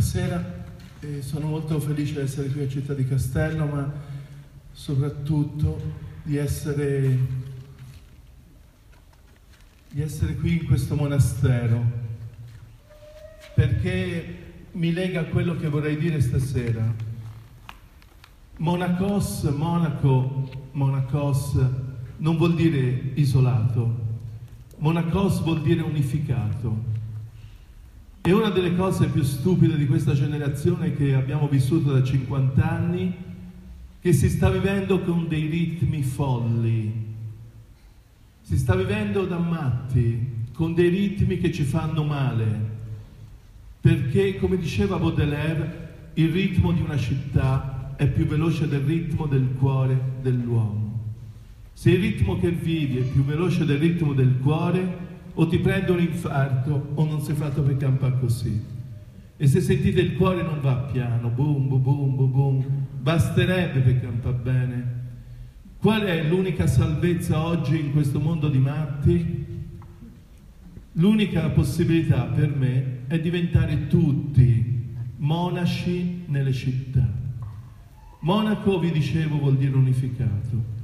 [0.00, 0.64] buonasera.
[1.00, 3.92] E sono molto felice di essere qui a Città di Castello, ma
[4.72, 5.78] soprattutto
[6.22, 7.18] di essere,
[9.90, 11.84] di essere qui in questo monastero,
[13.54, 14.38] perché
[14.72, 16.94] mi lega a quello che vorrei dire stasera.
[18.56, 21.58] Monacos, Monaco, Monacos
[22.16, 23.98] non vuol dire isolato,
[24.78, 26.99] Monacos vuol dire unificato.
[28.22, 33.14] E una delle cose più stupide di questa generazione che abbiamo vissuto da 50 anni,
[33.98, 36.92] che si sta vivendo con dei ritmi folli,
[38.42, 42.68] si sta vivendo da matti, con dei ritmi che ci fanno male,
[43.80, 49.48] perché come diceva Baudelaire, il ritmo di una città è più veloce del ritmo del
[49.58, 51.14] cuore dell'uomo.
[51.72, 55.90] Se il ritmo che vivi è più veloce del ritmo del cuore, o ti prende
[55.92, 58.78] un infarto o non sei fatto per campare così.
[59.36, 62.64] E se sentite il cuore non va piano, boom, boom, boom, boom,
[63.00, 64.98] basterebbe per campare bene.
[65.78, 69.46] Qual è l'unica salvezza oggi in questo mondo di matti?
[70.92, 77.06] L'unica possibilità per me è diventare tutti monaci nelle città.
[78.20, 80.78] Monaco, vi dicevo, vuol dire unificato.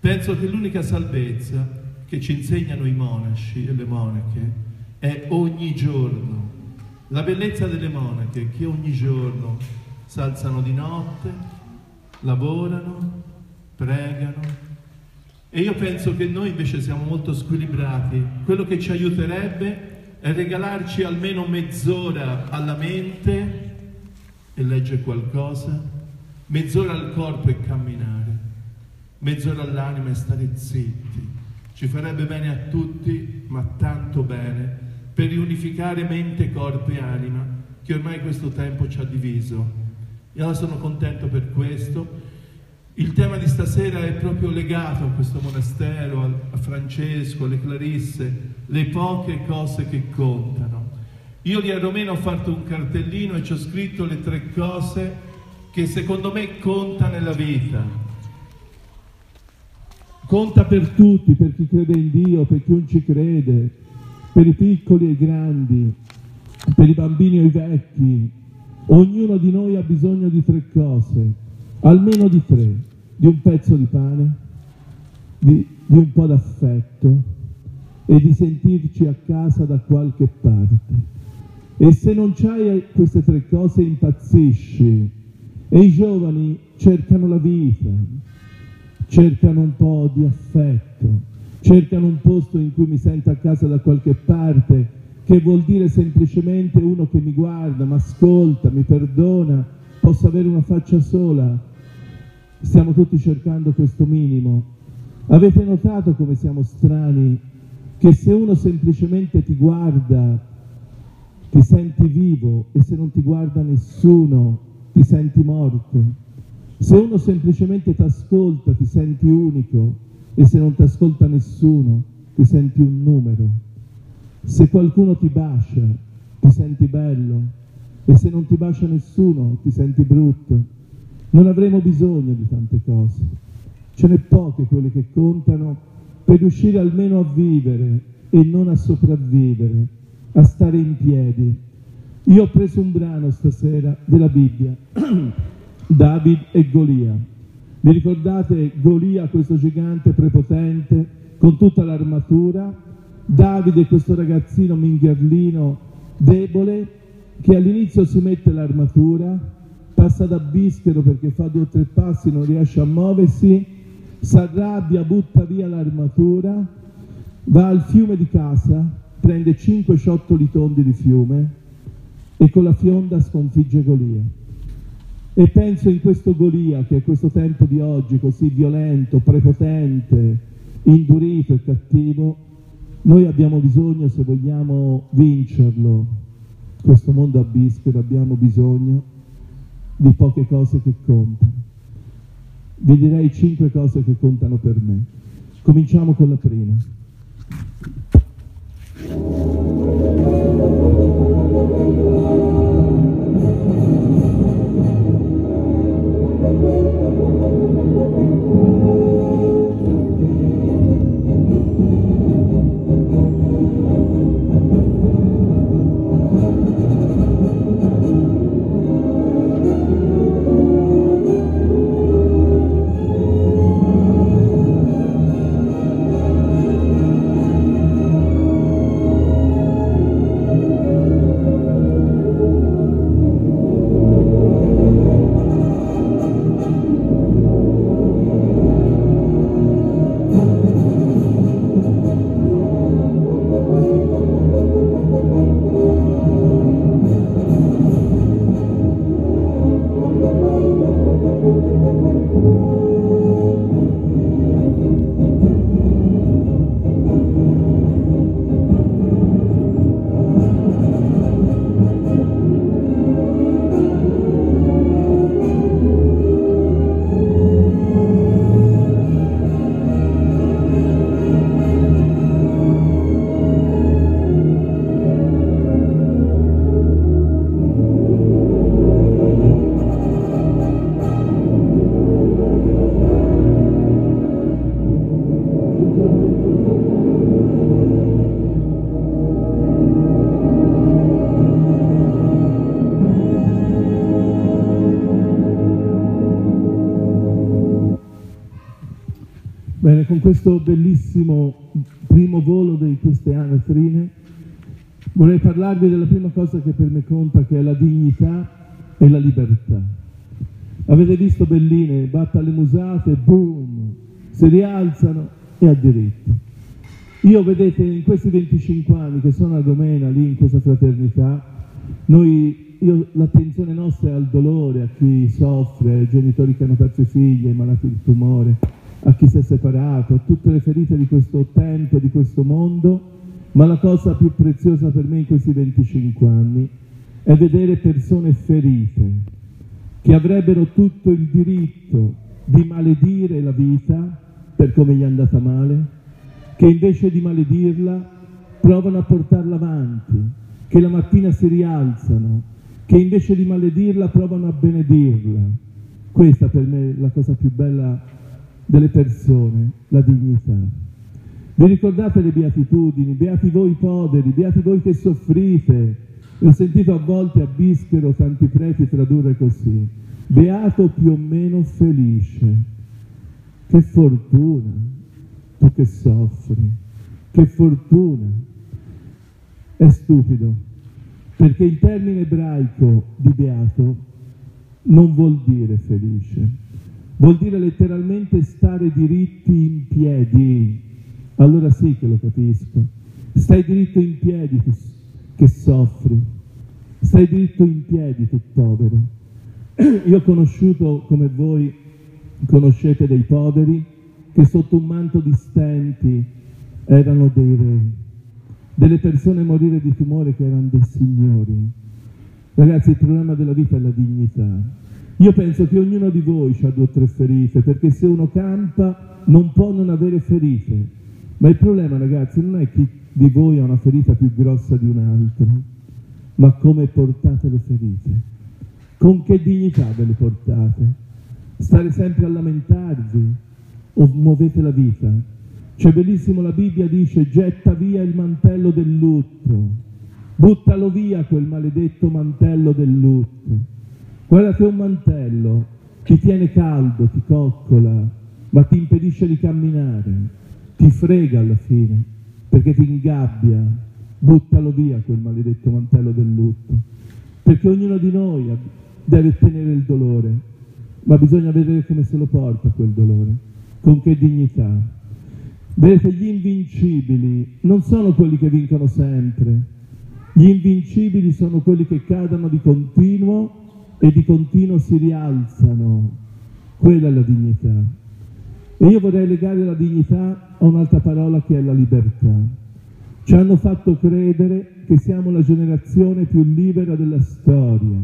[0.00, 1.77] Penso che l'unica salvezza
[2.08, 4.52] che ci insegnano i monaci e le monache
[4.98, 6.56] è ogni giorno.
[7.08, 9.58] La bellezza delle monache che ogni giorno
[10.06, 11.30] si alzano di notte,
[12.20, 13.22] lavorano,
[13.76, 14.40] pregano.
[15.50, 18.24] E io penso che noi invece siamo molto squilibrati.
[18.44, 23.76] Quello che ci aiuterebbe è regalarci almeno mezz'ora alla mente
[24.54, 25.82] e leggere qualcosa,
[26.46, 28.38] mezz'ora al corpo e camminare,
[29.18, 31.27] mezz'ora all'anima e stare zitti
[31.78, 34.78] ci farebbe bene a tutti, ma tanto bene,
[35.14, 37.46] per riunificare mente, corpo e anima,
[37.84, 39.64] che ormai questo tempo ci ha diviso.
[40.32, 42.04] E allora sono contento per questo.
[42.94, 48.86] Il tema di stasera è proprio legato a questo monastero, a Francesco, alle Clarisse, le
[48.86, 50.90] poche cose che contano.
[51.42, 55.14] Io lì a Romeno ho fatto un cartellino e ci ho scritto le tre cose
[55.70, 58.07] che secondo me conta nella vita
[60.28, 63.70] Conta per tutti, per chi crede in Dio, per chi non ci crede,
[64.30, 65.90] per i piccoli e i grandi,
[66.74, 68.30] per i bambini e i vecchi.
[68.88, 71.32] Ognuno di noi ha bisogno di tre cose,
[71.80, 72.76] almeno di tre,
[73.16, 74.36] di un pezzo di pane,
[75.38, 77.22] di, di un po' d'affetto
[78.04, 80.94] e di sentirci a casa da qualche parte.
[81.78, 85.10] E se non c'hai queste tre cose impazzisci.
[85.70, 87.88] E i giovani cercano la vita,
[89.08, 91.08] cercano un po' di affetto,
[91.60, 95.88] cercano un posto in cui mi sento a casa da qualche parte, che vuol dire
[95.88, 99.66] semplicemente uno che mi guarda, mi ascolta, mi perdona,
[100.00, 101.58] posso avere una faccia sola.
[102.60, 104.76] Stiamo tutti cercando questo minimo.
[105.26, 107.38] Avete notato come siamo strani?
[107.98, 110.38] Che se uno semplicemente ti guarda,
[111.50, 114.58] ti senti vivo e se non ti guarda nessuno,
[114.92, 116.26] ti senti morto.
[116.80, 119.94] Se uno semplicemente ti ascolta ti senti unico
[120.34, 122.02] e se non ti ascolta nessuno
[122.36, 123.48] ti senti un numero.
[124.42, 125.82] Se qualcuno ti bacia
[126.38, 127.40] ti senti bello
[128.04, 130.76] e se non ti bacia nessuno ti senti brutto.
[131.30, 133.22] Non avremo bisogno di tante cose.
[133.94, 135.76] Ce n'è poche quelle che contano
[136.24, 138.00] per riuscire almeno a vivere
[138.30, 139.86] e non a sopravvivere,
[140.32, 141.56] a stare in piedi.
[142.24, 144.76] Io ho preso un brano stasera della Bibbia
[145.88, 147.16] David e Golia.
[147.80, 151.06] Vi ricordate Golia, questo gigante prepotente,
[151.38, 152.72] con tutta l'armatura?
[153.24, 155.78] Davide, questo ragazzino mingherlino,
[156.18, 156.88] debole,
[157.40, 159.38] che all'inizio si mette l'armatura,
[159.94, 163.64] passa da bischero perché fa due o tre passi, non riesce a muoversi,
[164.18, 166.66] si arrabbia, butta via l'armatura,
[167.44, 168.84] va al fiume di casa,
[169.20, 171.50] prende cinque ciottoli tondi di fiume
[172.36, 174.22] e con la fionda sconfigge Golia.
[175.38, 180.38] E penso in questo Golia, che è questo tempo di oggi così violento, prepotente,
[180.82, 182.36] indurito e cattivo,
[183.02, 186.06] noi abbiamo bisogno, se vogliamo vincerlo,
[186.82, 189.00] questo mondo a bischero, abbiamo bisogno
[189.94, 191.52] di poche cose che contano.
[192.78, 195.04] Vi direi cinque cose che contano per me.
[195.62, 196.76] Cominciamo con la prima.
[300.18, 301.54] Con questo bellissimo
[302.06, 304.08] primo volo di queste anatrine
[305.12, 308.50] vorrei parlarvi della prima cosa che per me conta, che è la dignità
[308.98, 309.80] e la libertà.
[310.86, 313.94] Avete visto belline, batta le musate, boom,
[314.30, 315.28] si rialzano
[315.58, 316.34] e ha diritto.
[317.22, 321.44] Io vedete in questi 25 anni che sono a Domena, lì in questa fraternità,
[322.06, 327.46] l'attenzione nostra è al dolore, a chi soffre, ai genitori che hanno perso i figli,
[327.46, 328.56] ai malati di tumore,
[329.00, 332.42] a chi si è separato, a tutte le ferite di questo tempo e di questo
[332.42, 333.16] mondo,
[333.52, 336.68] ma la cosa più preziosa per me in questi 25 anni
[337.22, 339.10] è vedere persone ferite,
[340.02, 342.14] che avrebbero tutto il diritto
[342.44, 344.18] di maledire la vita
[344.56, 345.86] per come gli è andata male,
[346.56, 348.16] che invece di maledirla
[348.60, 350.20] provano a portarla avanti,
[350.66, 352.42] che la mattina si rialzano,
[352.86, 355.40] che invece di maledirla provano a benedirla.
[356.10, 358.00] Questa per me è la cosa più bella
[358.68, 360.58] delle persone, la dignità.
[361.54, 363.14] Vi ricordate le beatitudini?
[363.14, 365.96] Beati voi poveri, beati voi che soffrite.
[366.40, 369.88] Ho sentito a volte a Bischero tanti preti tradurre così.
[370.26, 372.76] Beato più o meno felice.
[373.66, 374.70] Che fortuna
[375.58, 376.70] tu che soffri,
[377.30, 378.26] che fortuna.
[379.76, 380.54] È stupido,
[381.36, 383.96] perché il termine ebraico di beato
[384.82, 386.48] non vuol dire felice,
[387.18, 390.80] vuol dire letteralmente stare diritti in piedi.
[391.36, 392.84] Allora sì che lo capisco.
[393.34, 394.72] Stai diritto in piedi tu
[395.36, 396.20] che soffri,
[396.98, 399.00] stai diritto in piedi tu povero.
[400.06, 401.72] Io ho conosciuto come voi
[402.46, 403.84] conoscete dei poveri
[404.32, 406.24] che sotto un manto di stenti
[406.84, 407.80] erano dei re,
[408.74, 411.70] delle persone morire di tumore che erano dei signori.
[412.54, 414.77] Ragazzi, il problema della vita è la dignità.
[415.20, 419.22] Io penso che ognuno di voi ha due o tre ferite, perché se uno campa
[419.24, 420.86] non può non avere ferite.
[421.38, 424.88] Ma il problema, ragazzi, non è chi di voi ha una ferita più grossa di
[424.88, 425.46] un altro,
[426.36, 428.10] ma come portate le ferite.
[428.96, 430.92] Con che dignità ve le portate?
[431.56, 433.34] Stare sempre a lamentarvi,
[433.94, 435.12] o muovete la vita.
[435.74, 439.68] C'è bellissimo la Bibbia dice getta via il mantello del lutto,
[440.36, 443.76] buttalo via quel maledetto mantello del lutto.
[444.28, 445.64] Guarda che un mantello
[446.04, 448.06] ti tiene caldo, ti coccola,
[448.50, 450.12] ma ti impedisce di camminare,
[450.76, 452.02] ti frega alla fine,
[452.48, 453.86] perché ti ingabbia.
[454.20, 456.74] Buttalo via quel maledetto mantello del lutto,
[457.42, 458.54] perché ognuno di noi
[459.04, 460.30] deve tenere il dolore,
[461.04, 463.32] ma bisogna vedere come se lo porta quel dolore
[463.80, 464.70] con che dignità.
[465.74, 469.62] Vedete, gli invincibili non sono quelli che vincono sempre,
[470.34, 473.67] gli invincibili sono quelli che cadono di continuo
[473.98, 476.10] e di continuo si rialzano.
[476.78, 477.84] Quella è la dignità.
[478.80, 482.34] E io vorrei legare la dignità a un'altra parola che è la libertà.
[483.24, 487.98] Ci hanno fatto credere che siamo la generazione più libera della storia,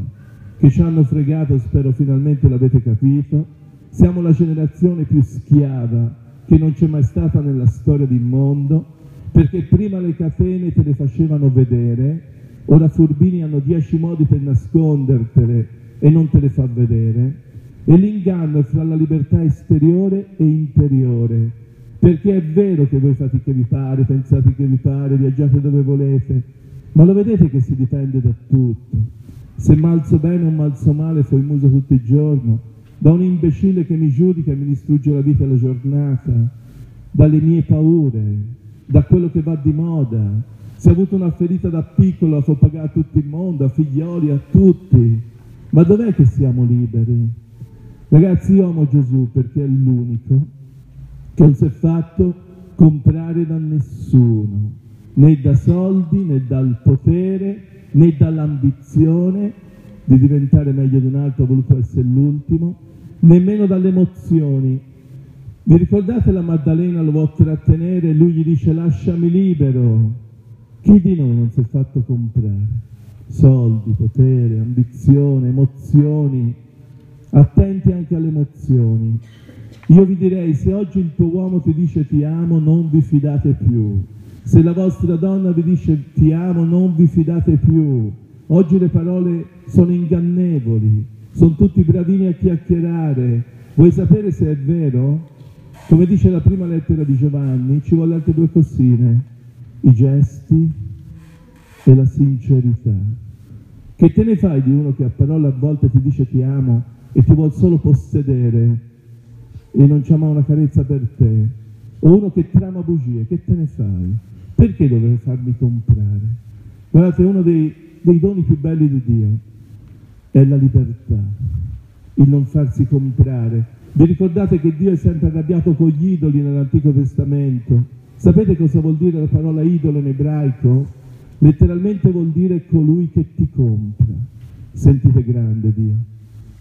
[0.58, 3.46] che ci hanno fregato, spero finalmente l'avete capito,
[3.90, 8.84] siamo la generazione più schiava che non c'è mai stata nella storia del mondo,
[9.30, 12.22] perché prima le catene te le facevano vedere,
[12.66, 17.34] ora furbini hanno dieci modi per nascondertele e non te le fa vedere,
[17.86, 21.50] e l'inganno è fra la libertà esteriore e interiore,
[21.98, 25.80] perché è vero che voi fate che vi pare, pensate che vi pare, viaggiate dove
[25.80, 26.42] volete,
[26.92, 28.98] ma lo vedete che si dipende da tutto.
[29.54, 32.60] Se malzo bene o malzo male, fo il muso tutto il giorno,
[32.98, 36.32] da un imbecille che mi giudica e mi distrugge la vita e la giornata,
[37.12, 38.36] dalle mie paure,
[38.84, 40.22] da quello che va di moda.
[40.76, 43.70] Se ha avuto una ferita da piccolo la fa pagare a tutto il mondo, a
[43.70, 45.32] figlioli, a tutti.
[45.74, 47.28] Ma dov'è che siamo liberi?
[48.06, 50.46] Ragazzi, io amo Gesù perché è l'unico
[51.34, 52.32] che non si è fatto
[52.76, 54.70] comprare da nessuno,
[55.14, 59.52] né da soldi, né dal potere, né dall'ambizione
[60.04, 62.76] di diventare meglio di un altro, ha voluto essere l'ultimo,
[63.20, 64.80] nemmeno dalle emozioni.
[65.64, 70.12] Vi ricordate la Maddalena lo vuole trattenere e lui gli dice lasciami libero?
[70.82, 72.92] Chi di noi non si è fatto comprare?
[73.34, 76.54] Soldi, potere, ambizione, emozioni.
[77.30, 79.18] Attenti anche alle emozioni.
[79.88, 83.52] Io vi direi, se oggi il tuo uomo ti dice ti amo, non vi fidate
[83.52, 84.02] più.
[84.42, 88.10] Se la vostra donna vi dice ti amo, non vi fidate più.
[88.46, 93.44] Oggi le parole sono ingannevoli sono tutti bravini a chiacchierare.
[93.74, 95.32] Vuoi sapere se è vero?
[95.88, 99.22] Come dice la prima lettera di Giovanni, ci vuole altre due cosine,
[99.80, 100.72] i gesti
[101.84, 102.94] e la sincerità.
[103.96, 106.82] Che te ne fai di uno che a parole a volte ti dice ti amo
[107.12, 108.78] e ti vuol solo possedere
[109.70, 111.62] e non c'ha mai una carezza per te?
[112.06, 114.14] o uno che trama bugie, che te ne fai?
[114.54, 116.20] Perché dovrei farmi comprare?
[116.90, 119.28] Guardate, uno dei, dei doni più belli di Dio
[120.30, 121.18] è la libertà,
[122.14, 123.64] il non farsi comprare.
[123.92, 127.84] Vi ricordate che Dio è sempre arrabbiato con gli idoli nell'Antico Testamento?
[128.16, 130.86] Sapete cosa vuol dire la parola idolo in ebraico?
[131.38, 134.14] Letteralmente vuol dire colui che ti compra.
[134.72, 135.96] Sentite grande Dio.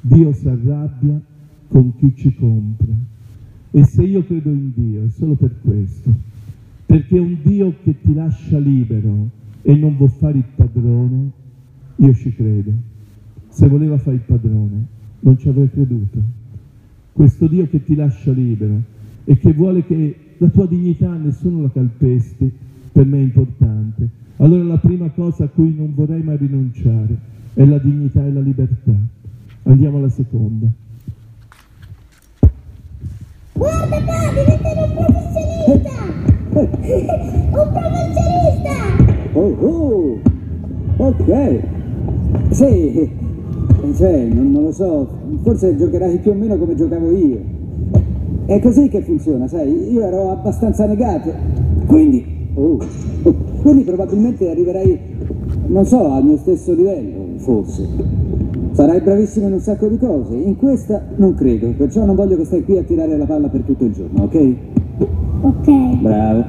[0.01, 1.19] Dio si arrabbia
[1.67, 2.93] con chi ci compra.
[3.71, 6.13] E se io credo in Dio è solo per questo,
[6.85, 9.29] perché un Dio che ti lascia libero
[9.61, 11.31] e non vuol fare il padrone,
[11.95, 12.71] io ci credo.
[13.49, 14.85] Se voleva fare il padrone,
[15.21, 16.19] non ci avrei creduto.
[17.13, 18.81] Questo Dio che ti lascia libero
[19.23, 22.51] e che vuole che la tua dignità nessuno la calpesti,
[22.91, 24.09] per me è importante.
[24.37, 27.15] Allora la prima cosa a cui non vorrei mai rinunciare
[27.53, 28.93] è la dignità e la libertà.
[29.63, 30.67] Andiamo alla seconda.
[33.53, 35.91] Guarda qua, diventerò un professionista!
[37.61, 38.73] un professionista!
[39.33, 40.19] Oh, oh,
[40.97, 41.59] ok.
[42.49, 43.09] Sì,
[43.95, 45.07] cioè, non, non lo so,
[45.43, 47.41] forse giocherai più o meno come giocavo io.
[48.45, 51.31] È così che funziona, sai, io ero abbastanza negato,
[51.85, 52.77] quindi, oh,
[53.61, 54.99] quindi probabilmente arriverai,
[55.67, 57.87] non so, al mio stesso livello, forse.
[58.71, 62.45] Sarai bravissimo in un sacco di cose, in questa non credo, perciò non voglio che
[62.45, 64.55] stai qui a tirare la palla per tutto il giorno, ok?
[65.41, 66.01] Ok.
[66.01, 66.45] Bravo.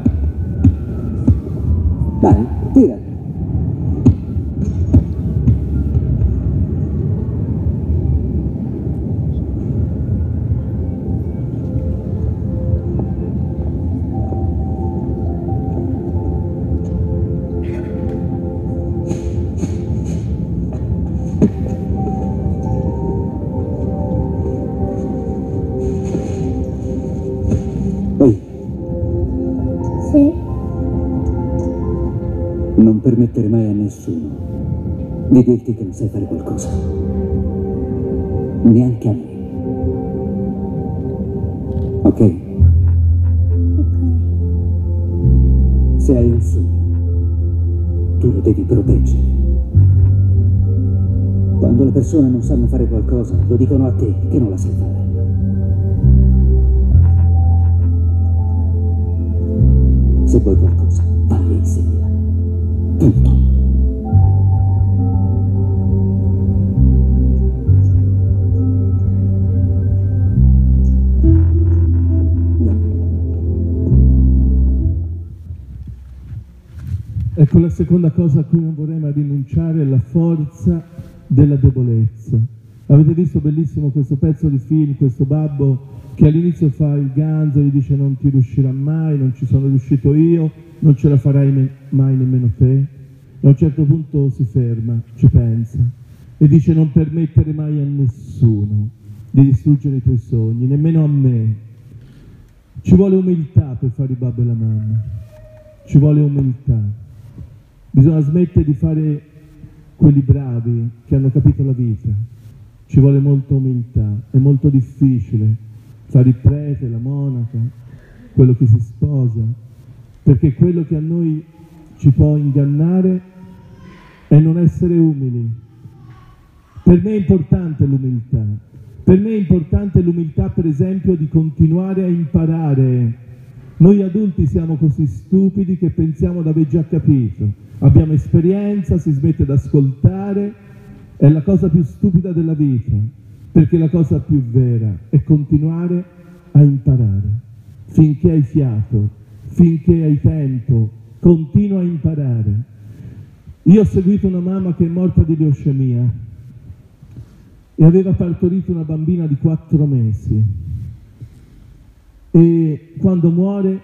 [2.20, 3.12] Dai, tira.
[35.34, 36.68] Di dirti che non sai fare qualcosa.
[38.62, 39.32] Neanche a me.
[42.02, 42.20] Ok?
[42.20, 42.34] Ok.
[45.96, 49.32] Se hai un sogno, tu lo devi proteggere.
[51.58, 54.70] Quando le persone non sanno fare qualcosa, lo dicono a te che non la sai
[54.78, 55.02] fare.
[60.24, 60.83] Se vuoi qualcosa,
[77.60, 80.82] la seconda cosa a cui non vorrei mai rinunciare è la forza
[81.26, 82.38] della debolezza.
[82.86, 87.70] Avete visto bellissimo questo pezzo di film, questo babbo che all'inizio fa il ganzo gli
[87.70, 91.70] dice non ti riuscirà mai, non ci sono riuscito io, non ce la farai me-
[91.90, 92.72] mai nemmeno te.
[93.40, 95.78] E a un certo punto si ferma, ci pensa
[96.36, 98.88] e dice non permettere mai a nessuno
[99.30, 101.54] di distruggere i tuoi sogni, nemmeno a me.
[102.80, 105.02] Ci vuole umiltà per fare il babbo e la mamma,
[105.86, 107.02] ci vuole umiltà.
[107.94, 109.22] Bisogna smettere di fare
[109.94, 112.08] quelli bravi che hanno capito la vita.
[112.86, 115.54] Ci vuole molta umiltà, è molto difficile
[116.06, 117.56] fare il prete, la monaca,
[118.32, 119.42] quello che si sposa,
[120.24, 121.44] perché quello che a noi
[121.98, 123.20] ci può ingannare
[124.26, 125.48] è non essere umili.
[126.82, 128.44] Per me è importante l'umiltà,
[129.04, 133.22] per me è importante l'umiltà per esempio di continuare a imparare.
[133.76, 139.44] Noi adulti siamo così stupidi che pensiamo di aver già capito, abbiamo esperienza, si smette
[139.44, 140.54] di ascoltare,
[141.16, 142.96] è la cosa più stupida della vita,
[143.50, 146.04] perché la cosa più vera è continuare
[146.52, 147.42] a imparare.
[147.86, 149.08] Finché hai fiato,
[149.46, 152.62] finché hai tempo, continua a imparare.
[153.64, 156.12] Io ho seguito una mamma che è morta di leucemia
[157.76, 160.63] e aveva partorito una bambina di quattro mesi.
[162.36, 163.80] E quando muore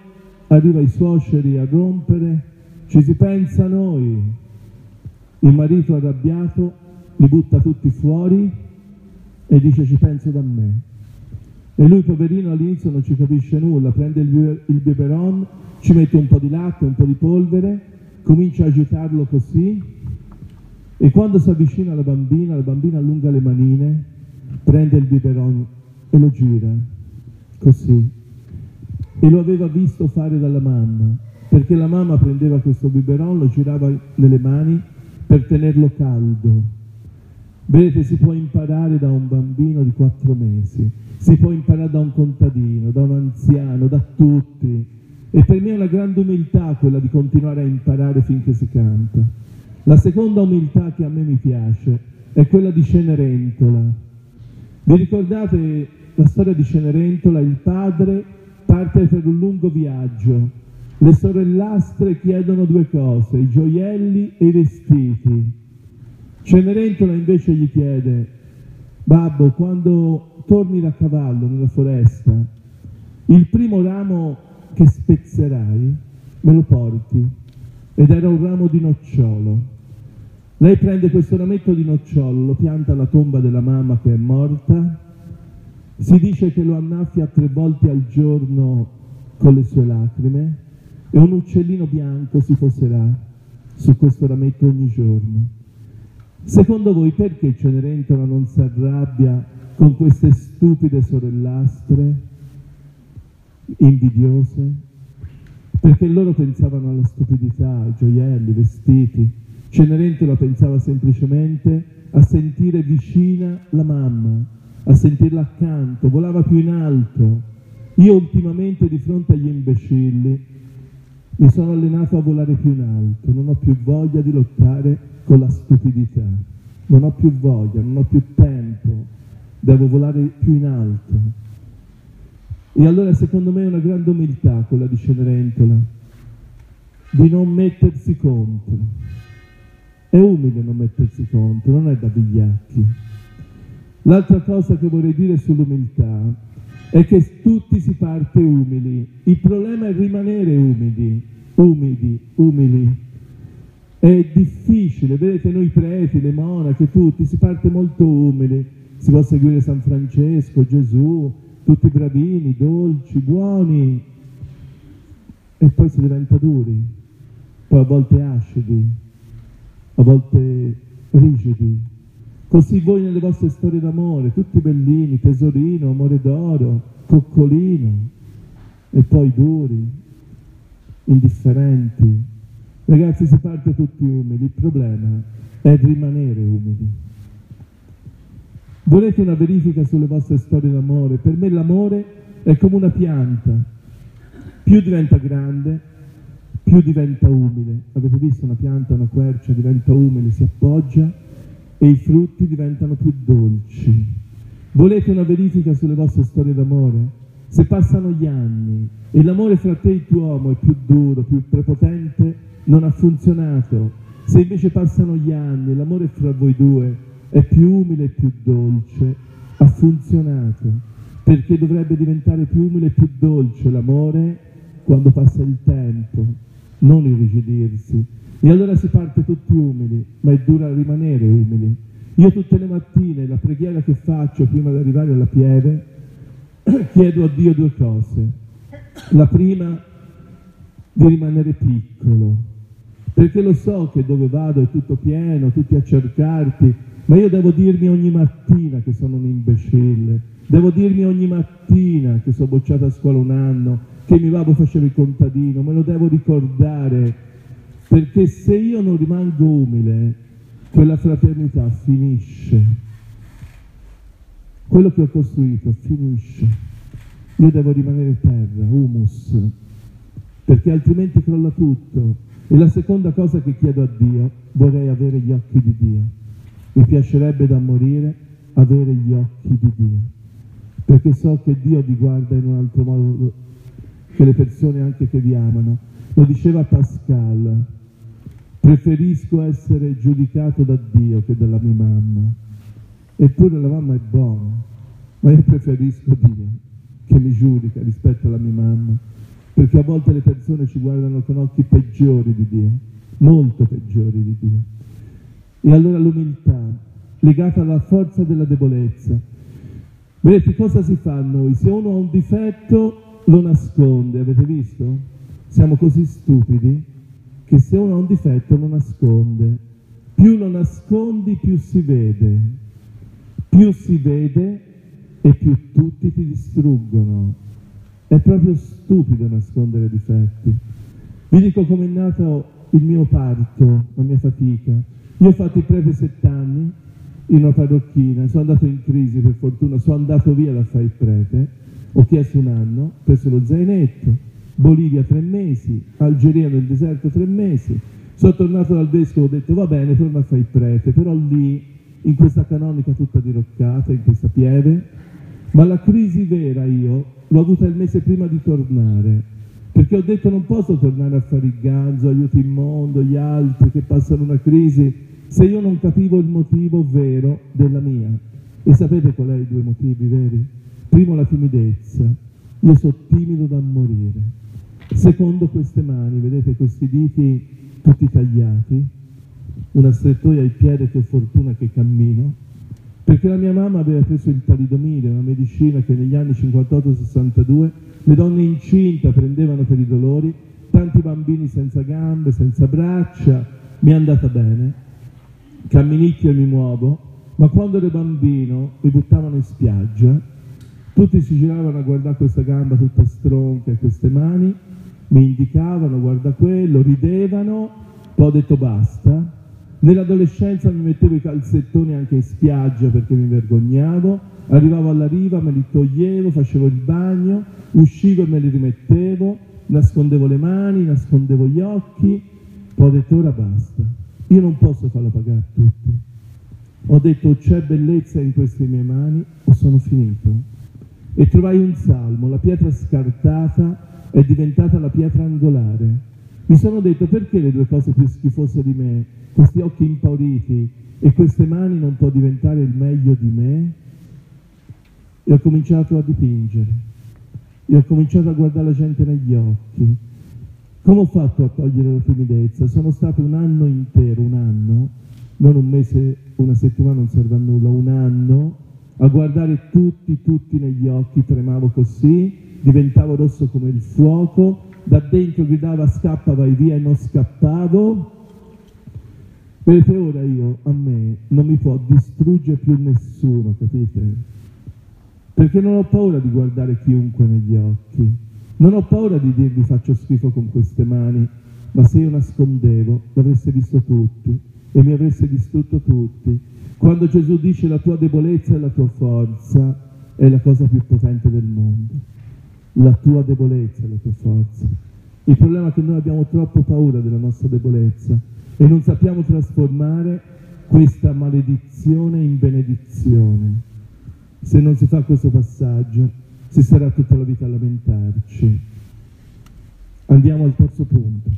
[0.47, 2.43] arriva i suoceri a rompere,
[2.87, 4.21] ci si pensa a noi.
[5.39, 6.73] Il marito arrabbiato
[7.15, 8.51] li butta tutti fuori
[9.47, 10.79] e dice ci penso da me.
[11.75, 15.45] E lui poverino all'inizio non ci capisce nulla, prende il, bi- il biberon,
[15.79, 17.79] ci mette un po' di latte, un po' di polvere,
[18.21, 19.81] comincia a agitarlo così
[20.97, 24.03] e quando si avvicina alla bambina, la bambina allunga le manine,
[24.61, 25.65] prende il biberon
[26.09, 26.75] e lo gira,
[27.57, 28.19] così.
[29.23, 31.15] E lo aveva visto fare dalla mamma,
[31.47, 34.81] perché la mamma prendeva questo biberon, lo girava nelle mani
[35.27, 36.63] per tenerlo caldo.
[37.67, 42.11] Vedete, si può imparare da un bambino di quattro mesi, si può imparare da un
[42.13, 44.87] contadino, da un anziano, da tutti.
[45.29, 49.19] E per me è una grande umiltà quella di continuare a imparare finché si canta.
[49.83, 51.99] La seconda umiltà che a me mi piace
[52.33, 53.83] è quella di Cenerentola.
[54.83, 57.39] Vi ricordate la storia di Cenerentola?
[57.39, 58.39] Il padre
[58.71, 60.49] parte per un lungo viaggio.
[60.97, 65.51] Le sorellastre chiedono due cose, i gioielli e i vestiti.
[66.43, 68.27] Cenerentola invece gli chiede,
[69.03, 72.33] babbo, quando torni da cavallo nella foresta,
[73.25, 74.37] il primo ramo
[74.73, 75.95] che spezzerai
[76.41, 77.27] me lo porti.
[77.93, 79.59] Ed era un ramo di nocciolo.
[80.57, 85.10] Lei prende questo rametto di nocciolo, lo pianta alla tomba della mamma che è morta,
[86.01, 88.89] si dice che lo annaffia tre volte al giorno
[89.37, 90.57] con le sue lacrime
[91.11, 93.07] e un uccellino bianco si poserà
[93.75, 95.47] su questo rametto ogni giorno.
[96.43, 102.15] Secondo voi perché Cenerentola non si arrabbia con queste stupide sorellastre
[103.77, 104.73] invidiose?
[105.79, 109.31] Perché loro pensavano alla stupidità, ai gioielli, ai vestiti.
[109.69, 117.41] Cenerentola pensava semplicemente a sentire vicina la mamma, a sentirla accanto, volava più in alto.
[117.95, 120.45] Io ultimamente di fronte agli imbecilli
[121.35, 125.39] mi sono allenato a volare più in alto, non ho più voglia di lottare con
[125.39, 126.25] la stupidità,
[126.87, 129.05] non ho più voglia, non ho più tempo,
[129.59, 131.19] devo volare più in alto.
[132.73, 135.75] E allora secondo me è una grande umiltà quella di Cenerentola,
[137.11, 138.77] di non mettersi contro.
[140.09, 142.85] È umile non mettersi contro, non è da vigliacchi.
[144.03, 146.33] L'altra cosa che vorrei dire sull'umiltà
[146.89, 149.07] è che tutti si parte umili.
[149.23, 151.23] Il problema è rimanere umili,
[151.55, 153.09] umili, umili.
[153.99, 158.65] È difficile, vedete noi preti, le monache, tutti, si parte molto umili.
[158.97, 161.31] Si può seguire San Francesco, Gesù,
[161.63, 164.03] tutti bravini, dolci, buoni.
[165.57, 166.83] E poi si diventa duri,
[167.67, 168.83] poi a volte acidi,
[169.93, 170.75] a volte
[171.11, 171.90] rigidi.
[172.51, 178.09] Così voi nelle vostre storie d'amore, tutti bellini, tesorino, amore d'oro, coccolino,
[178.89, 179.89] e poi duri,
[181.05, 182.23] indifferenti.
[182.83, 185.23] Ragazzi, si parte tutti umili, il problema
[185.61, 186.89] è rimanere umili.
[188.83, 191.19] Volete una verifica sulle vostre storie d'amore?
[191.19, 192.05] Per me l'amore
[192.43, 193.63] è come una pianta,
[194.63, 195.79] più diventa grande,
[196.63, 197.79] più diventa umile.
[197.93, 201.29] Avete visto una pianta, una quercia diventa umile, si appoggia
[201.83, 204.05] e i frutti diventano più dolci.
[204.73, 207.09] Volete una verifica sulle vostre storie d'amore?
[207.47, 211.23] Se passano gli anni e l'amore fra te e il tuo uomo è più duro,
[211.23, 213.93] più prepotente, non ha funzionato.
[214.25, 216.95] Se invece passano gli anni e l'amore fra voi due
[217.29, 219.15] è più umile e più dolce,
[219.57, 220.71] ha funzionato.
[221.23, 224.37] Perché dovrebbe diventare più umile e più dolce l'amore
[224.83, 226.23] quando passa il tempo,
[226.77, 228.05] non irrigidirsi.
[228.43, 231.75] E allora si parte tutti umili, ma è dura rimanere umili.
[232.15, 235.85] Io tutte le mattine, la preghiera che faccio prima di arrivare alla pieve,
[236.91, 238.31] chiedo a Dio due cose.
[239.09, 239.79] La prima,
[240.91, 242.35] di rimanere piccolo,
[243.13, 246.73] perché lo so che dove vado è tutto pieno, tutti a cercarti,
[247.05, 252.31] ma io devo dirmi ogni mattina che sono un imbecille, devo dirmi ogni mattina che
[252.31, 256.07] sono bocciato a scuola un anno, che mi babbo faceva il contadino, me lo devo
[256.07, 257.29] ricordare
[257.91, 260.15] perché se io non rimango umile,
[260.69, 262.63] quella fraternità finisce.
[264.65, 266.47] Quello che ho costruito finisce.
[267.35, 269.35] Io devo rimanere terra, humus,
[270.45, 272.15] perché altrimenti crolla tutto.
[272.47, 276.01] E la seconda cosa che chiedo a Dio, vorrei avere gli occhi di Dio.
[276.71, 278.15] Mi piacerebbe da morire
[278.53, 279.99] avere gli occhi di Dio,
[280.85, 283.33] perché so che Dio vi guarda in un altro modo
[284.15, 285.77] che le persone anche che vi amano.
[286.13, 287.79] Lo diceva Pascal,
[288.61, 292.31] Preferisco essere giudicato da Dio che dalla mia mamma.
[293.15, 294.51] Eppure la mamma è buona,
[295.21, 296.45] ma io preferisco Dio
[297.05, 298.95] che mi giudica rispetto alla mia mamma,
[299.55, 302.69] perché a volte le persone ci guardano con occhi peggiori di Dio,
[303.17, 304.59] molto peggiori di Dio.
[305.61, 306.59] E allora l'umiltà,
[307.19, 309.19] legata alla forza della debolezza.
[310.19, 311.55] Vedete cosa si fa a noi?
[311.55, 314.97] Se uno ha un difetto lo nasconde, avete visto?
[315.47, 316.89] Siamo così stupidi
[317.51, 319.57] che se uno ha un difetto lo nasconde.
[320.15, 322.39] Più lo nascondi, più si vede.
[323.49, 324.61] Più si vede
[325.19, 327.33] e più tutti ti distruggono.
[328.07, 330.55] È proprio stupido nascondere difetti.
[331.27, 334.71] Vi dico come è nato il mio parto, la mia fatica.
[335.17, 336.71] Io ho fatto il prete sette anni
[337.25, 340.91] in una parrocchina, sono andato in crisi per fortuna, sono andato via da fare il
[340.97, 341.47] prete,
[341.91, 347.25] ho chiesto un anno, ho preso lo zainetto, Bolivia tre mesi, Algeria nel deserto tre
[347.25, 347.79] mesi.
[348.13, 351.63] Sono tornato dal vescovo, ho detto va bene, torna a fare il prete, però lì,
[352.03, 354.83] in questa canonica tutta diroccata, in questa pieve,
[355.51, 359.23] ma la crisi vera io l'ho avuta il mese prima di tornare,
[359.71, 363.71] perché ho detto non posso tornare a fare il ganzo, aiuto il mondo, gli altri
[363.71, 364.93] che passano una crisi,
[365.27, 368.09] se io non capivo il motivo vero della mia.
[368.63, 370.45] E sapete qual è i due motivi veri?
[370.89, 372.03] Primo la timidezza,
[372.59, 374.39] io sono timido da morire.
[374.93, 377.47] Secondo queste mani, vedete questi diti
[377.81, 378.85] tutti tagliati,
[379.71, 382.33] una strettoia al piede, che fortuna che cammino,
[383.03, 387.69] perché la mia mamma aveva preso il talidomide, una medicina che negli anni 58-62
[388.03, 390.33] le donne incinta prendevano per i dolori,
[390.69, 393.45] tanti bambini senza gambe, senza braccia,
[393.79, 394.73] mi è andata bene,
[395.67, 396.99] camminicchio e mi muovo,
[397.35, 400.19] ma quando ero bambino mi buttavano in spiaggia,
[400.93, 404.53] tutti si giravano a guardare questa gamba tutta stronca e queste mani,
[405.11, 407.69] mi indicavano guarda quello, ridevano,
[408.15, 409.39] poi ho detto basta.
[409.79, 415.51] Nell'adolescenza mi mettevo i calzettoni anche in spiaggia perché mi vergognavo, arrivavo alla riva, me
[415.51, 421.59] li toglievo, facevo il bagno, uscivo e me li rimettevo, nascondevo le mani, nascondevo gli
[421.59, 422.21] occhi,
[422.75, 423.83] poi ho detto ora basta,
[424.27, 425.99] io non posso farlo pagare a tutti.
[426.87, 430.29] Ho detto c'è bellezza in queste mie mani o sono finito.
[431.15, 435.99] E trovai un salmo, la pietra scartata è diventata la pietra angolare.
[436.45, 440.69] Mi sono detto perché le due cose più schifose di me, questi occhi impauriti
[440.99, 443.73] e queste mani non può diventare il meglio di me?
[445.23, 446.89] E ho cominciato a dipingere
[447.65, 449.95] e ho cominciato a guardare la gente negli occhi.
[450.81, 452.67] Come ho fatto a togliere la timidezza?
[452.67, 454.89] Sono stato un anno intero, un anno,
[455.37, 458.57] non un mese, una settimana non serve a nulla, un anno,
[458.97, 465.45] a guardare tutti, tutti negli occhi, tremavo così, diventavo rosso come il fuoco, da dentro
[465.45, 468.19] gridava scappa, vai via e non scappavo.
[469.63, 474.15] Vedete ora io, a me, non mi può distruggere più nessuno, capite?
[475.33, 478.15] Perché non ho paura di guardare chiunque negli occhi,
[478.57, 481.27] non ho paura di dirvi faccio schifo con queste mani,
[481.73, 484.39] ma se io nascondevo l'avreste visto tutti
[484.71, 486.39] e mi avreste distrutto tutti.
[486.77, 491.29] Quando Gesù dice la tua debolezza è la tua forza, è la cosa più potente
[491.29, 491.93] del mondo.
[492.73, 494.65] La tua debolezza la tua forza.
[495.25, 498.17] Il problema è che noi abbiamo troppo paura della nostra debolezza
[498.57, 500.21] e non sappiamo trasformare
[500.67, 503.61] questa maledizione in benedizione.
[504.41, 506.09] Se non si fa questo passaggio,
[506.47, 508.59] si sarà tutta la vita a lamentarci.
[510.07, 511.29] Andiamo al terzo punto.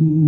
[0.00, 0.27] you.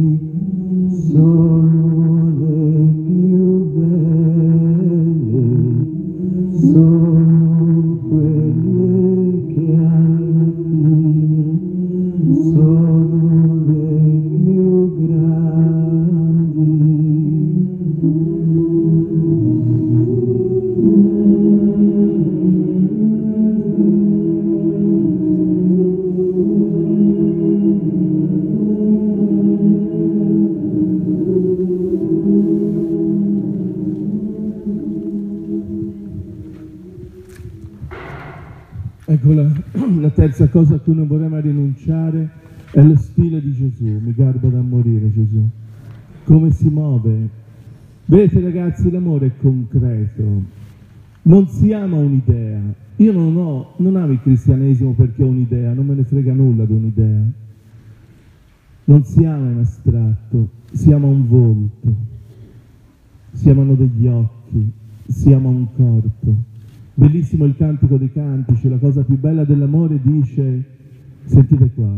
[40.40, 42.30] Terza cosa a cui non vorrei mai rinunciare
[42.70, 45.46] è lo stile di Gesù, mi garba da morire Gesù.
[46.24, 47.28] come si muove.
[48.06, 50.42] Vedete ragazzi, l'amore è concreto,
[51.22, 52.60] non si ama un'idea.
[52.96, 56.64] Io non, ho, non amo il cristianesimo perché ho un'idea, non me ne frega nulla
[56.64, 57.22] di un'idea.
[58.84, 61.94] Non si ama in astratto, si ama un volto,
[63.32, 64.70] si amano degli occhi,
[65.06, 66.49] si ama un corpo.
[67.00, 70.62] Bellissimo il cantico dei cantici, la cosa più bella dell'amore dice,
[71.24, 71.96] sentite qua,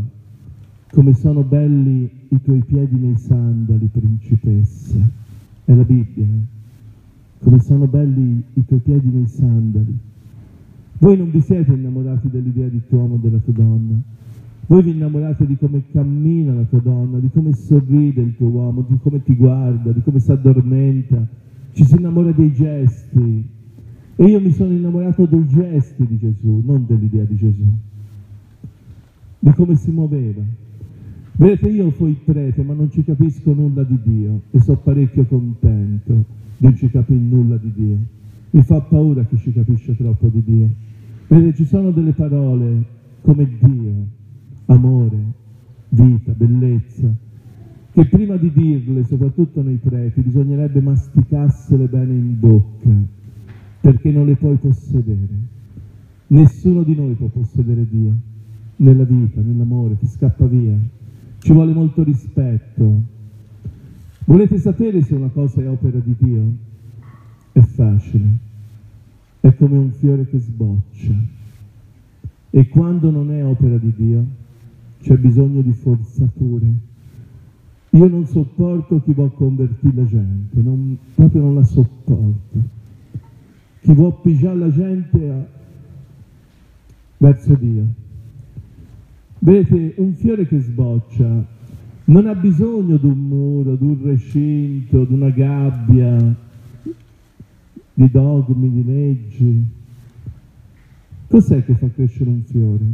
[0.92, 4.98] come sono belli i tuoi piedi nei sandali, principessa.
[5.64, 7.40] È la Bibbia, eh?
[7.40, 9.98] come sono belli i tuoi piedi nei sandali.
[10.98, 14.00] Voi non vi siete innamorati dell'idea di tuo uomo o della tua donna.
[14.68, 18.86] Voi vi innamorate di come cammina la tua donna, di come sorride il tuo uomo,
[18.88, 21.26] di come ti guarda, di come si addormenta.
[21.72, 23.60] Ci si innamora dei gesti.
[24.16, 27.66] E io mi sono innamorato dei gesti di Gesù, non dell'idea di Gesù.
[29.38, 30.42] Di come si muoveva.
[31.34, 36.40] Vedete, io fui prete, ma non ci capisco nulla di Dio e sono parecchio contento
[36.62, 37.96] non ci capì nulla di Dio.
[38.50, 40.68] Mi fa paura chi ci capisce troppo di Dio.
[41.26, 42.84] Vedete, ci sono delle parole
[43.22, 43.92] come Dio,
[44.66, 45.18] amore,
[45.90, 47.12] vita, bellezza,
[47.92, 52.90] che prima di dirle, soprattutto nei preti, bisognerebbe masticarsele bene in bocca,
[53.82, 55.50] perché non le puoi possedere.
[56.28, 58.14] Nessuno di noi può possedere Dio,
[58.76, 60.78] nella vita, nell'amore, ti scappa via.
[61.38, 63.20] Ci vuole molto rispetto,
[64.24, 66.54] Volete sapere se una cosa è opera di Dio?
[67.50, 68.38] È facile,
[69.40, 71.12] è come un fiore che sboccia.
[72.50, 74.24] E quando non è opera di Dio,
[75.00, 76.66] c'è bisogno di forzature.
[77.90, 82.80] Io non sopporto chi vuole convertire la gente, non, proprio non la sopporto.
[83.82, 85.46] Chi vuole pigiare la gente a,
[87.18, 87.84] verso Dio.
[89.40, 91.44] Vedete, un fiore che sboccia
[92.04, 96.16] non ha bisogno di un muro, di un recinto, di una gabbia,
[97.94, 99.66] di dogmi, di leggi.
[101.26, 102.84] Cos'è che fa crescere un fiore?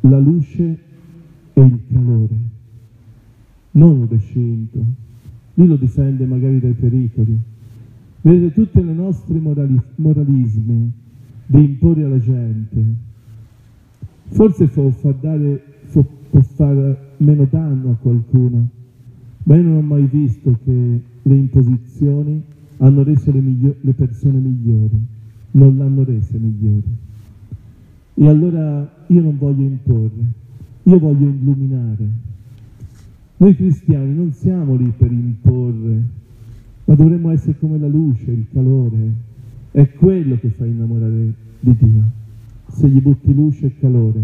[0.00, 0.78] La luce
[1.52, 2.36] e il calore,
[3.72, 4.82] non un recinto.
[5.54, 7.38] Lui lo difende magari dai pericoli.
[8.20, 10.92] Vedete tutte le nostre morali moralismi
[11.46, 12.84] di imporre alla gente,
[14.26, 16.04] forse può far, dare, può
[16.40, 18.68] far meno danno a qualcuno,
[19.44, 22.42] ma io non ho mai visto che le imposizioni
[22.78, 25.00] hanno reso le, le persone migliori,
[25.52, 27.06] non l'hanno rese migliori.
[28.14, 30.32] E allora io non voglio imporre,
[30.82, 32.26] io voglio illuminare.
[33.36, 36.02] Noi cristiani non siamo lì per imporre,
[36.88, 39.12] ma dovremmo essere come la luce, il calore.
[39.70, 42.02] È quello che fa innamorare di Dio.
[42.68, 44.20] Se gli butti luce e calore,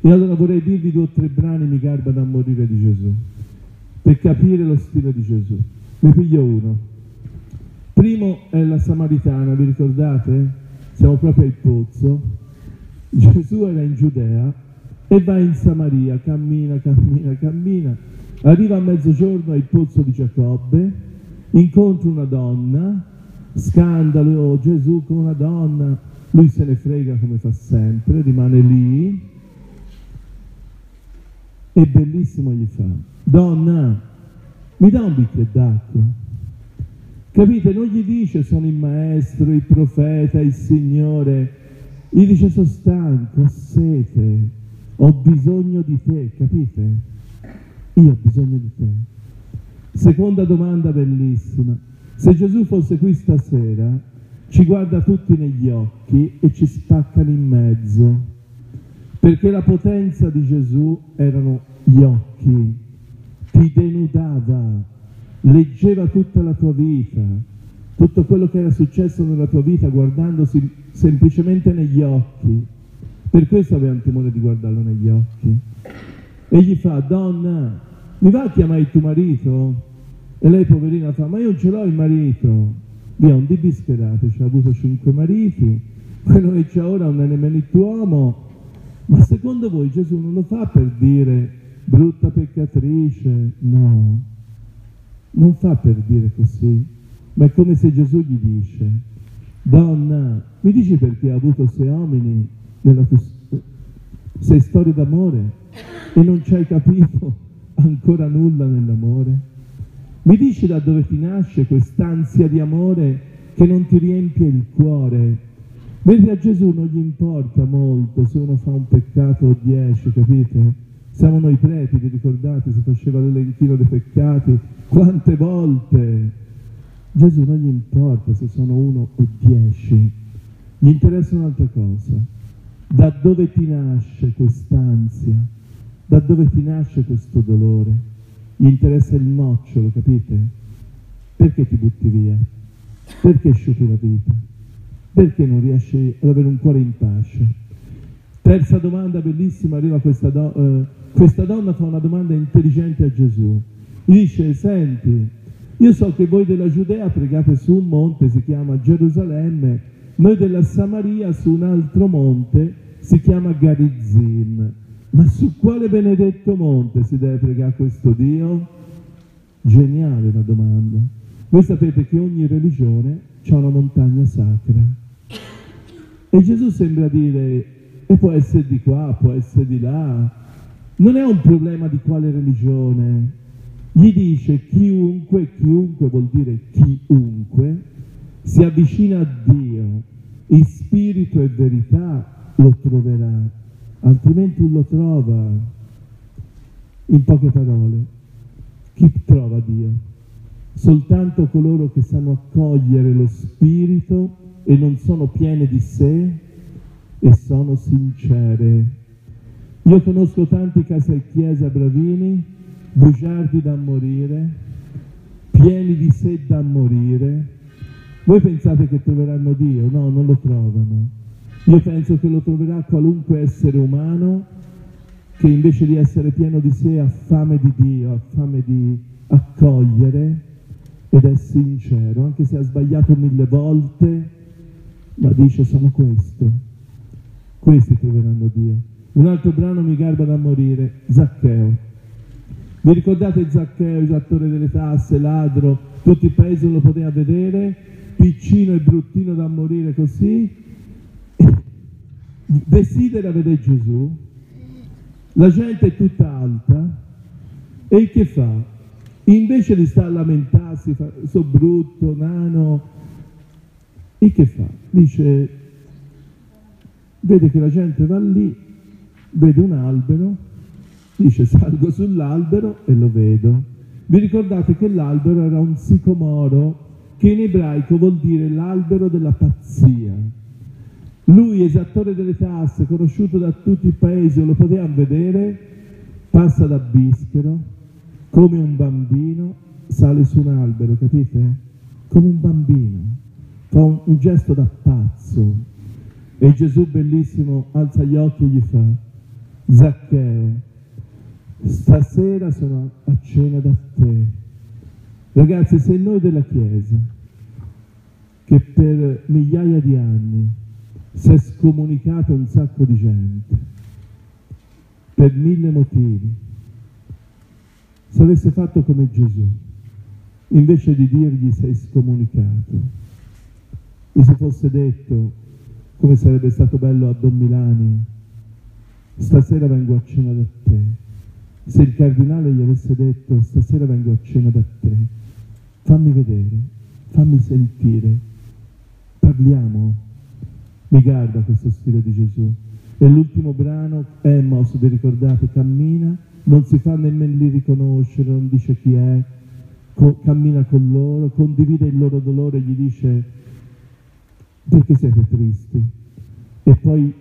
[0.00, 3.12] e allora vorrei dirvi due o tre brani mi garbano a morire di Gesù,
[4.00, 5.58] per capire lo stile di Gesù.
[6.00, 6.78] Ne piglio uno.
[7.92, 10.50] Primo è la Samaritana, vi ricordate?
[10.92, 12.22] Siamo proprio al pozzo.
[13.10, 14.50] Gesù era in Giudea
[15.06, 17.94] e va in Samaria, cammina, cammina, cammina.
[18.42, 21.07] Arriva a mezzogiorno al pozzo di Giacobbe,
[21.50, 23.04] incontra una donna,
[23.54, 25.98] scandalo, oh, Gesù con una donna,
[26.32, 29.20] lui se ne frega come fa sempre, rimane lì,
[31.72, 32.84] e bellissimo gli fa,
[33.22, 34.00] donna,
[34.76, 36.02] mi dà un bicchiere d'acqua?
[37.30, 37.72] Capite?
[37.72, 41.52] Non gli dice sono il maestro, il profeta, il Signore,
[42.08, 44.48] gli dice sono stanco, ho sete,
[44.96, 46.96] ho bisogno di te, capite?
[47.94, 49.07] Io ho bisogno di te.
[49.98, 51.76] Seconda domanda bellissima.
[52.14, 53.98] Se Gesù fosse qui stasera,
[54.48, 58.36] ci guarda tutti negli occhi e ci spaccano in mezzo
[59.18, 62.76] perché la potenza di Gesù erano gli occhi,
[63.50, 64.80] ti denudava,
[65.40, 67.20] leggeva tutta la tua vita,
[67.96, 72.64] tutto quello che era successo nella tua vita guardandosi semplicemente negli occhi.
[73.28, 75.58] Per questo avevano timore di guardarlo negli occhi.
[76.50, 77.80] E gli fa, donna,
[78.20, 79.87] mi va a chiamare il tuo marito?
[80.40, 82.74] E lei poverina fa, ma io ce l'ho il marito.
[83.16, 85.80] Via, un dibischerato, ci ha avuto cinque mariti,
[86.22, 88.46] quello che c'è ora è nemmeno il tuo uomo,
[89.06, 91.50] ma secondo voi Gesù non lo fa per dire
[91.84, 93.52] brutta peccatrice?
[93.58, 94.20] No,
[95.32, 96.84] non fa per dire così,
[97.34, 98.90] ma è come se Gesù gli dice,
[99.62, 102.46] donna, mi dici perché ha avuto sei uomini
[102.82, 103.18] nella tua
[104.40, 105.50] sei storie d'amore
[106.14, 107.36] e non ci hai capito
[107.74, 109.56] ancora nulla nell'amore?
[110.28, 113.20] Mi dici da dove ti nasce quest'ansia di amore
[113.54, 115.38] che non ti riempie il cuore
[116.02, 120.74] Mentre a Gesù non gli importa molto se uno fa un peccato o dieci, capite?
[121.10, 126.30] Siamo noi preti, vi ricordate, si faceva l'elenchino dei peccati, quante volte?
[127.12, 130.12] Gesù non gli importa se sono uno o dieci,
[130.78, 132.14] gli interessa un'altra cosa.
[132.86, 135.44] Da dove ti nasce quest'ansia?
[136.06, 138.17] Da dove ti nasce questo dolore?
[138.60, 140.36] Gli interessa il nocciolo, capite?
[141.36, 142.36] Perché ti butti via?
[143.22, 144.32] Perché sciupi la vita?
[145.12, 147.54] Perché non riesci ad avere un cuore in pace?
[148.42, 153.62] Terza domanda bellissima, arriva questa, do, eh, questa donna fa una domanda intelligente a Gesù.
[154.04, 155.28] Gli dice, senti,
[155.76, 159.80] io so che voi della Giudea pregate su un monte, si chiama Gerusalemme,
[160.16, 164.72] noi della Samaria su un altro monte, si chiama Garizim.
[165.18, 168.68] Ma su quale benedetto monte si deve pregare questo Dio?
[169.62, 170.98] Geniale la domanda.
[171.48, 174.80] Voi sapete che ogni religione ha una montagna sacra.
[176.30, 177.66] E Gesù sembra dire,
[178.06, 180.32] e può essere di qua, può essere di là,
[180.94, 183.32] non è un problema di quale religione.
[183.90, 187.82] Gli dice chiunque, chiunque vuol dire chiunque,
[188.42, 190.02] si avvicina a Dio
[190.46, 193.66] in spirito e verità, lo troverà,
[194.00, 195.76] altrimenti lo trova.
[197.10, 198.04] In poche parole,
[198.94, 199.88] chi trova Dio?
[200.74, 206.30] Soltanto coloro che sanno accogliere lo spirito e non sono piene di sé
[207.18, 208.84] e sono sincere.
[209.82, 212.44] Io conosco tanti case e chiesa bravini,
[212.92, 214.50] bugiardi da morire,
[215.50, 217.46] pieni di sé da morire.
[218.24, 219.88] Voi pensate che troveranno Dio?
[219.90, 221.08] No, non lo trovano.
[221.68, 224.42] Io penso che lo troverà qualunque essere umano
[225.36, 230.40] che invece di essere pieno di sé ha fame di Dio, ha fame di accogliere
[231.10, 234.28] ed è sincero, anche se ha sbagliato mille volte,
[235.16, 236.50] ma dice sono questo.
[237.58, 238.74] Questi troveranno Dio.
[239.12, 241.76] Un altro brano mi garba da morire, Zaccheo.
[242.80, 247.76] Vi ricordate Zaccheo, esattore delle tasse, ladro, tutto il paese lo poteva vedere,
[248.16, 250.64] piccino e bruttino da morire così,
[252.48, 254.16] desidera vedere Gesù,
[255.34, 256.96] la gente è tutta alta,
[257.88, 258.76] e che fa?
[259.24, 262.82] Invece di stare a lamentarsi, so brutto, nano,
[264.18, 264.64] e che fa?
[264.90, 265.48] Dice,
[267.20, 268.56] vede che la gente va lì,
[269.30, 270.36] vede un albero,
[271.16, 273.62] dice salgo sull'albero e lo vedo.
[274.06, 276.86] Vi ricordate che l'albero era un sicomoro,
[277.18, 280.14] che in ebraico vuol dire l'albero della pazzia.
[281.28, 285.58] Lui, esattore delle tasse, conosciuto da tutti i paesi, lo potevano vedere,
[286.30, 287.58] passa da bischero,
[288.30, 289.54] come un bambino,
[289.88, 291.54] sale su un albero, capite?
[292.08, 292.98] Come un bambino,
[293.66, 295.54] fa un, un gesto da pazzo.
[296.38, 298.84] E Gesù bellissimo alza gli occhi e gli fa,
[299.66, 300.50] Zaccheo,
[301.62, 304.24] stasera sono a cena da te.
[305.32, 306.96] Ragazzi, se noi della Chiesa,
[308.44, 310.66] che per migliaia di anni
[311.18, 313.56] si è scomunicato un sacco di gente,
[315.14, 316.32] per mille motivi,
[318.08, 319.46] se avesse fatto come Gesù,
[320.48, 322.72] invece di dirgli sei scomunicato,
[324.12, 325.32] gli si fosse detto,
[325.96, 328.04] come sarebbe stato bello a Don Milani,
[329.16, 330.80] stasera vengo a cena da te.
[331.64, 334.96] Se il cardinale gli avesse detto, stasera vengo a cena da te,
[335.82, 336.56] fammi vedere,
[337.08, 338.18] fammi sentire,
[339.18, 340.06] parliamo.
[340.88, 342.52] Mi guarda questo stile di Gesù.
[342.98, 346.16] E l'ultimo brano, Emmos, vi ricordate, cammina
[346.48, 349.22] non si fa nemmeno lì riconoscere, non dice chi è,
[349.92, 353.24] co- cammina con loro, condivide il loro dolore, gli dice
[354.68, 355.82] perché siete tristi?
[356.62, 357.12] E poi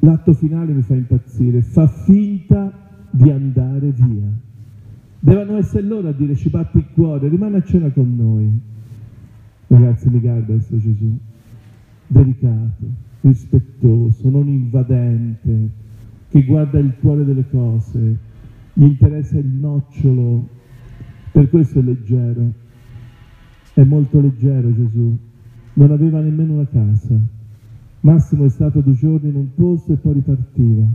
[0.00, 2.72] l'atto finale mi fa impazzire, fa finta
[3.10, 4.30] di andare via.
[5.18, 8.48] Devono essere loro a dire ci batti il cuore, rimane a cena con noi.
[9.66, 11.16] Ragazzi, mi guarda questo Gesù,
[12.10, 12.86] delicato,
[13.20, 15.70] rispettoso, non invadente,
[16.28, 18.18] che guarda il cuore delle cose,
[18.72, 20.48] gli interessa il nocciolo,
[21.30, 22.52] per questo è leggero,
[23.74, 25.16] è molto leggero Gesù,
[25.74, 27.16] non aveva nemmeno una casa,
[28.00, 30.86] Massimo è stato due giorni in un posto e poi ripartiva,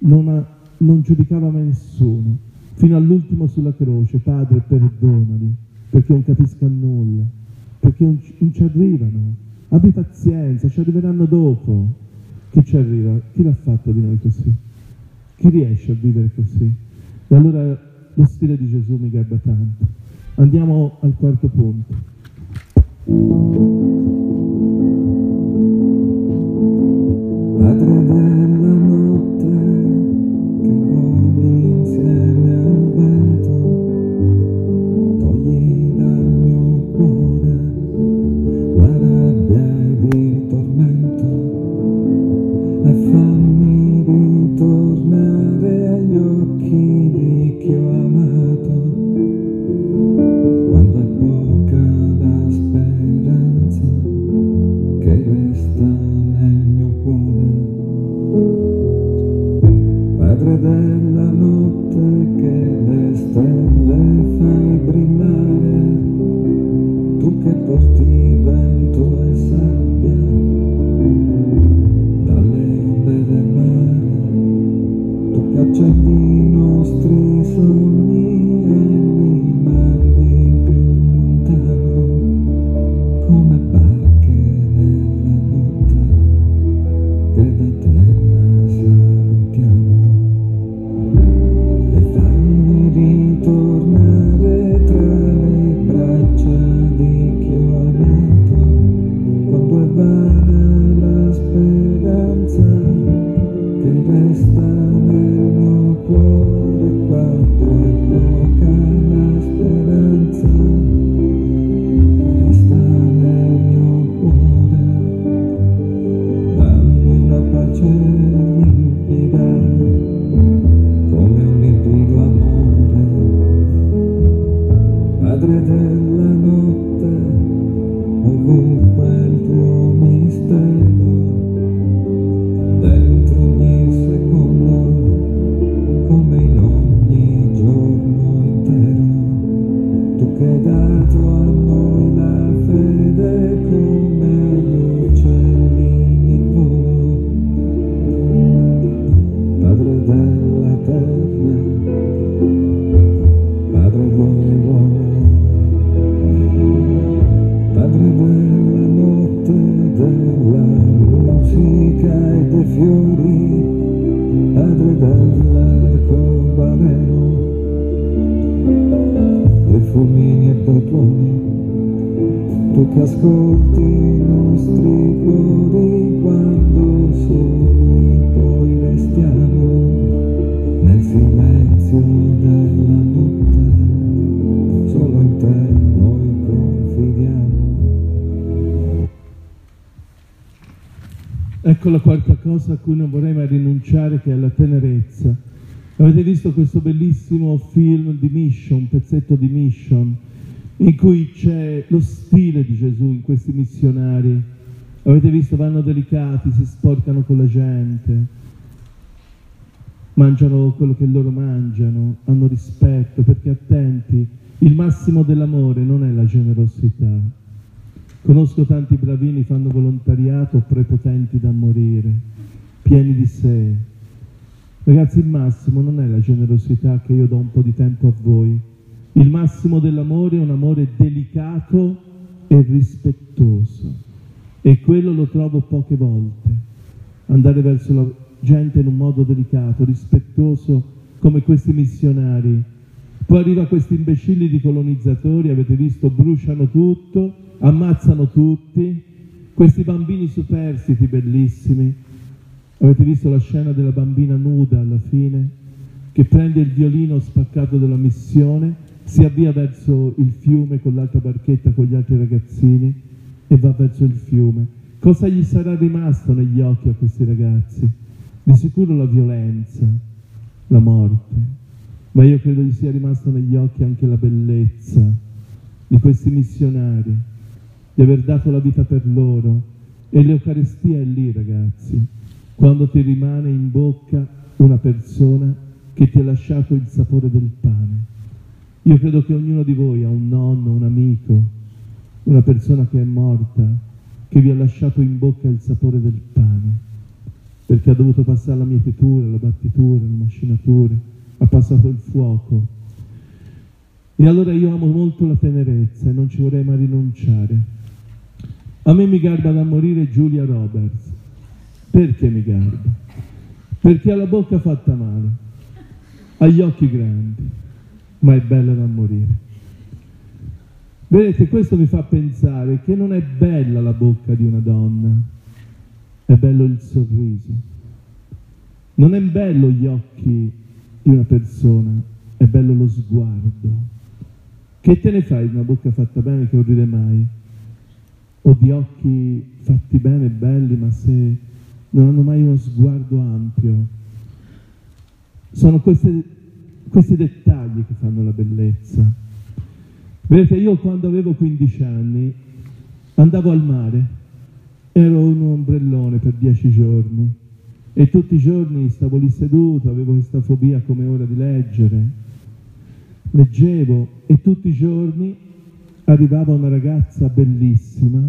[0.00, 0.46] non, ha,
[0.78, 2.36] non giudicava mai nessuno,
[2.74, 5.52] fino all'ultimo sulla croce, Padre perdonali,
[5.90, 7.24] perché non capiscono nulla,
[7.80, 11.86] perché non ci arrivano, abbi pazienza, ci arriveranno dopo,
[12.50, 13.20] chi ci arriva?
[13.32, 14.52] Chi l'ha fatto di noi così?
[15.36, 16.72] Chi riesce a vivere così?
[17.28, 17.78] E allora
[18.14, 19.86] lo stile di Gesù mi garba tanto.
[20.36, 21.94] Andiamo al quarto punto.
[27.58, 27.97] Padre
[210.88, 214.26] quello che loro mangiano, hanno rispetto, perché attenti,
[214.58, 217.18] il massimo dell'amore non è la generosità.
[218.22, 222.12] Conosco tanti bravini, fanno volontariato, prepotenti da morire,
[222.82, 223.74] pieni di sé.
[224.84, 228.12] Ragazzi, il massimo non è la generosità che io do un po' di tempo a
[228.22, 228.58] voi.
[229.12, 231.96] Il massimo dell'amore è un amore delicato
[232.46, 234.06] e rispettoso.
[234.62, 236.66] E quello lo trovo poche volte.
[237.26, 240.82] Andare verso la gente in un modo delicato, rispettoso,
[241.18, 242.62] come questi missionari.
[243.26, 249.02] Poi arriva questi imbecilli di colonizzatori, avete visto, bruciano tutto, ammazzano tutti,
[249.54, 251.94] questi bambini superstiti bellissimi.
[252.80, 255.48] Avete visto la scena della bambina nuda alla fine,
[256.12, 261.70] che prende il violino spaccato della missione, si avvia verso il fiume con l'altra barchetta
[261.72, 262.94] con gli altri ragazzini
[263.46, 264.66] e va verso il fiume.
[265.00, 267.88] Cosa gli sarà rimasto negli occhi a questi ragazzi?
[268.48, 269.84] Di sicuro la violenza,
[270.68, 271.34] la morte,
[272.12, 275.06] ma io credo gli sia rimasto negli occhi anche la bellezza
[275.86, 277.14] di questi missionari,
[277.92, 279.60] di aver dato la vita per loro.
[280.08, 282.02] E l'Eucaristia è lì, ragazzi,
[282.54, 284.26] quando ti rimane in bocca
[284.56, 285.54] una persona
[285.92, 288.04] che ti ha lasciato il sapore del pane.
[288.84, 291.38] Io credo che ognuno di voi ha un nonno, un amico,
[292.22, 293.62] una persona che è morta,
[294.26, 296.86] che vi ha lasciato in bocca il sapore del pane,
[297.68, 300.94] perché ha dovuto passare la mietitura, la battitura, la macinatura,
[301.36, 302.64] ha passato il fuoco.
[304.16, 307.60] E allora io amo molto la tenerezza e non ci vorrei mai rinunciare.
[308.84, 311.12] A me mi garba da morire Giulia Roberts.
[311.90, 312.88] Perché mi garba?
[313.80, 315.28] Perché ha la bocca fatta male,
[316.38, 317.50] ha gli occhi grandi,
[318.20, 319.34] ma è bella da morire.
[321.08, 325.36] Vedete, questo mi fa pensare che non è bella la bocca di una donna,
[326.28, 327.48] è bello il sorriso.
[328.96, 330.52] Non è bello gli occhi
[331.02, 331.90] di una persona,
[332.36, 333.70] è bello lo sguardo.
[334.78, 337.26] Che te ne fai di una bocca fatta bene che non ride mai?
[338.42, 341.36] O di occhi fatti bene, belli, ma se
[341.90, 343.86] non hanno mai uno sguardo ampio?
[345.50, 346.24] Sono queste,
[346.90, 349.10] questi dettagli che fanno la bellezza.
[350.26, 352.34] Vedete, io quando avevo 15 anni
[353.14, 354.06] andavo al mare,
[355.00, 357.32] ero un ombrellone per 10 giorni
[357.92, 362.26] e tutti i giorni stavo lì seduto, avevo questa fobia come ora di leggere.
[363.30, 365.36] Leggevo e tutti i giorni
[366.04, 368.28] arrivava una ragazza bellissima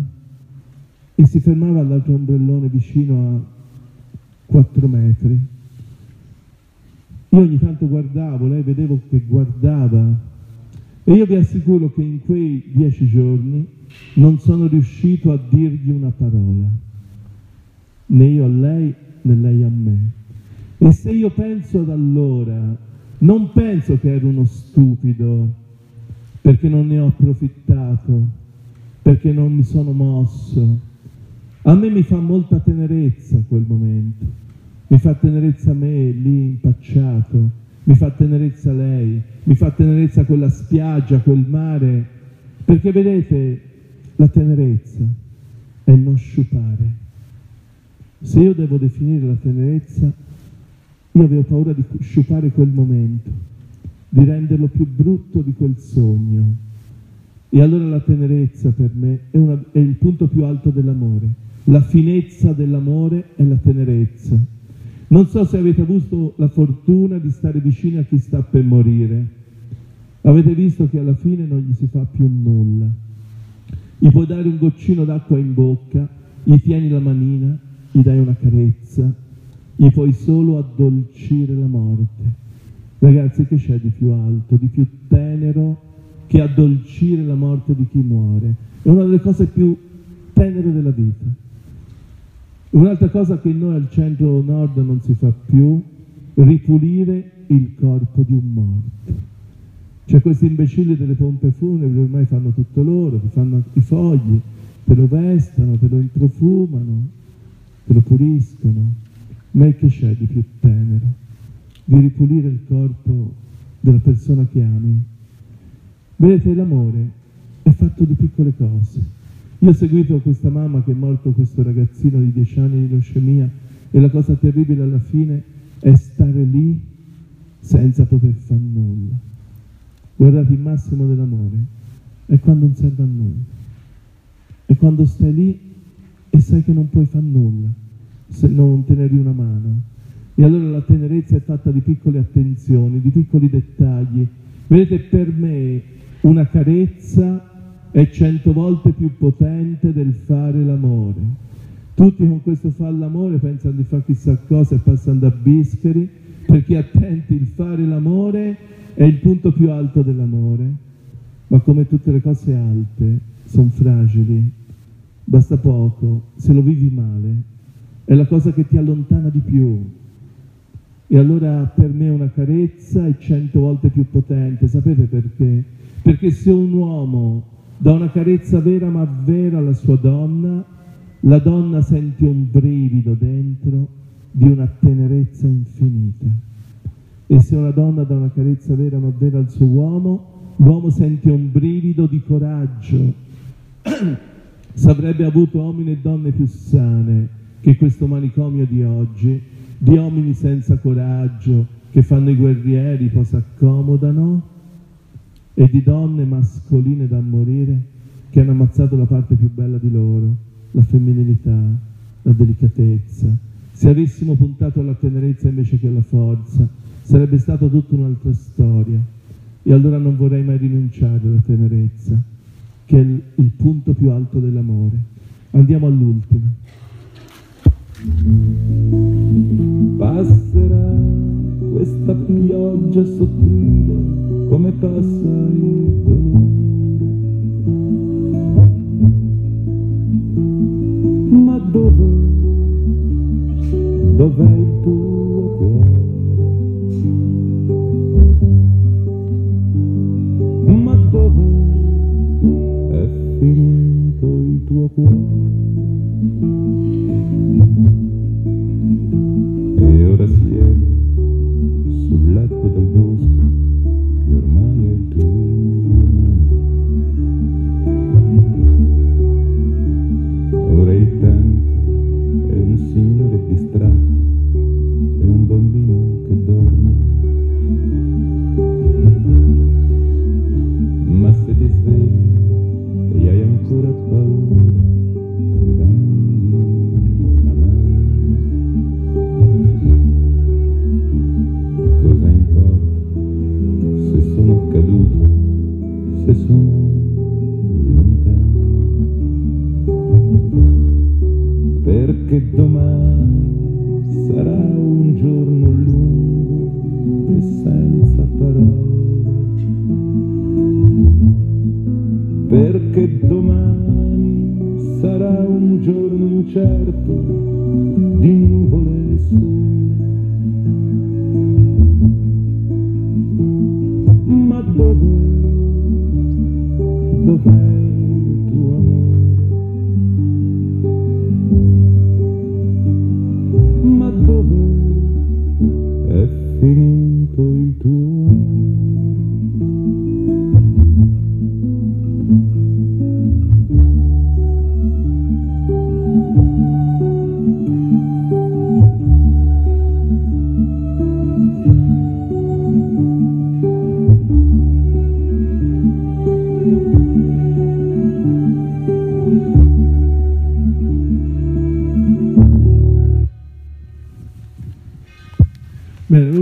[1.15, 3.41] e si fermava all'altro ombrellone vicino a
[4.45, 5.39] 4 metri.
[7.29, 10.19] Io ogni tanto guardavo, lei vedevo che guardava
[11.03, 13.77] e io vi assicuro che in quei dieci giorni
[14.15, 16.67] non sono riuscito a dirgli una parola,
[18.07, 20.11] né io a lei né lei a me.
[20.77, 22.77] E se io penso ad allora,
[23.19, 25.47] non penso che ero uno stupido
[26.41, 28.27] perché non ne ho approfittato,
[29.01, 30.79] perché non mi sono mosso.
[31.63, 34.25] A me mi fa molta tenerezza quel momento,
[34.87, 37.49] mi fa tenerezza me lì impacciato,
[37.83, 42.07] mi fa tenerezza lei, mi fa tenerezza quella spiaggia, quel mare,
[42.63, 43.61] perché vedete
[44.19, 45.05] la tenerezza
[45.85, 46.97] è non sciupare.
[48.19, 50.11] Se io devo definire la tenerezza,
[51.11, 53.29] io avevo paura di sciupare quel momento,
[54.09, 56.53] di renderlo più brutto di quel sogno.
[57.49, 61.27] E allora la tenerezza per me è, una, è il punto più alto dell'amore.
[61.65, 64.37] La finezza dell'amore è la tenerezza.
[65.07, 69.27] Non so se avete avuto la fortuna di stare vicini a chi sta per morire.
[70.23, 73.07] Avete visto che alla fine non gli si fa più nulla.
[74.01, 76.07] Gli puoi dare un goccino d'acqua in bocca,
[76.43, 77.59] gli tieni la manina,
[77.91, 79.13] gli dai una carezza,
[79.75, 82.47] gli puoi solo addolcire la morte.
[82.99, 85.81] Ragazzi, che c'è di più alto, di più tenero
[86.27, 88.55] che addolcire la morte di chi muore?
[88.81, 89.75] È una delle cose più
[90.31, 91.25] tenere della vita.
[92.69, 95.81] Un'altra cosa che noi al centro nord non si fa più,
[96.35, 99.28] ripulire il corpo di un morto.
[100.09, 104.41] Cioè questi imbecilli delle pompe funebri ormai fanno tutto loro, ti fanno i fogli,
[104.83, 107.07] te lo vestono, te lo introfumano,
[107.85, 108.91] te lo puliscono.
[109.51, 111.05] Ma che c'è di più tenero?
[111.85, 113.33] Di ripulire il corpo
[113.81, 114.99] della persona che ami.
[116.15, 117.11] Vedete, l'amore
[117.61, 118.99] è fatto di piccole cose.
[119.59, 123.47] Io ho seguito questa mamma che è morto questo ragazzino di 10 anni di leucemia
[123.91, 125.43] e la cosa terribile alla fine
[125.77, 126.81] è stare lì
[127.59, 129.28] senza poter fare nulla.
[130.19, 131.55] Guardate, il massimo dell'amore
[132.25, 133.39] è quando non serve a nulla.
[134.65, 135.59] È quando stai lì
[136.29, 137.69] e sai che non puoi fare nulla
[138.27, 139.81] se non tenergli una mano.
[140.35, 144.27] E allora la tenerezza è fatta di piccole attenzioni, di piccoli dettagli.
[144.67, 145.83] Vedete, per me
[146.21, 151.21] una carezza è cento volte più potente del fare l'amore.
[151.93, 156.09] Tutti con questo fare l'amore pensano di fare chissà cosa e passano da bischeri,
[156.49, 158.57] perché attenti, il fare l'amore
[158.95, 160.65] è il punto più alto dell'amore,
[161.47, 164.51] ma come tutte le cose alte sono fragili,
[165.23, 167.35] basta poco, se lo vivi male,
[168.03, 169.89] è la cosa che ti allontana di più.
[171.11, 175.63] E allora per me una carezza è cento volte più potente, sapete perché?
[176.01, 177.43] Perché se un uomo
[177.77, 180.65] dà una carezza vera ma vera alla sua donna,
[181.21, 183.97] la donna sente un brivido dentro
[184.31, 186.25] di una tenerezza infinita.
[187.27, 191.29] E se una donna dà una carezza vera ma vera al suo uomo, l'uomo sente
[191.29, 193.13] un brivido di coraggio.
[194.73, 197.27] Se avrebbe avuto uomini e donne più sane
[197.59, 199.41] che questo manicomio di oggi,
[199.77, 204.41] di uomini senza coraggio, che fanno i guerrieri, poi si accomodano,
[205.53, 207.81] e di donne mascoline da morire
[208.29, 210.35] che hanno ammazzato la parte più bella di loro,
[210.71, 211.57] la femminilità,
[212.21, 213.37] la delicatezza.
[213.79, 216.67] Se avessimo puntato alla tenerezza invece che alla forza,
[217.01, 218.99] sarebbe stata tutta un'altra storia.
[219.63, 222.21] E allora non vorrei mai rinunciare alla tenerezza,
[222.83, 223.05] che è
[223.35, 224.97] il, punto più alto dell'amore.
[225.51, 226.45] Andiamo all'ultima.
[229.95, 230.93] Passerà
[231.71, 233.93] questa pioggia sottile
[234.49, 236.57] come passa il dolore.
[241.29, 242.08] Ma dove,
[244.19, 245.91] dov'è il tuo cuore?
[250.73, 251.43] Ma dove
[252.89, 253.07] è
[253.39, 255.68] finito il tuo cuore?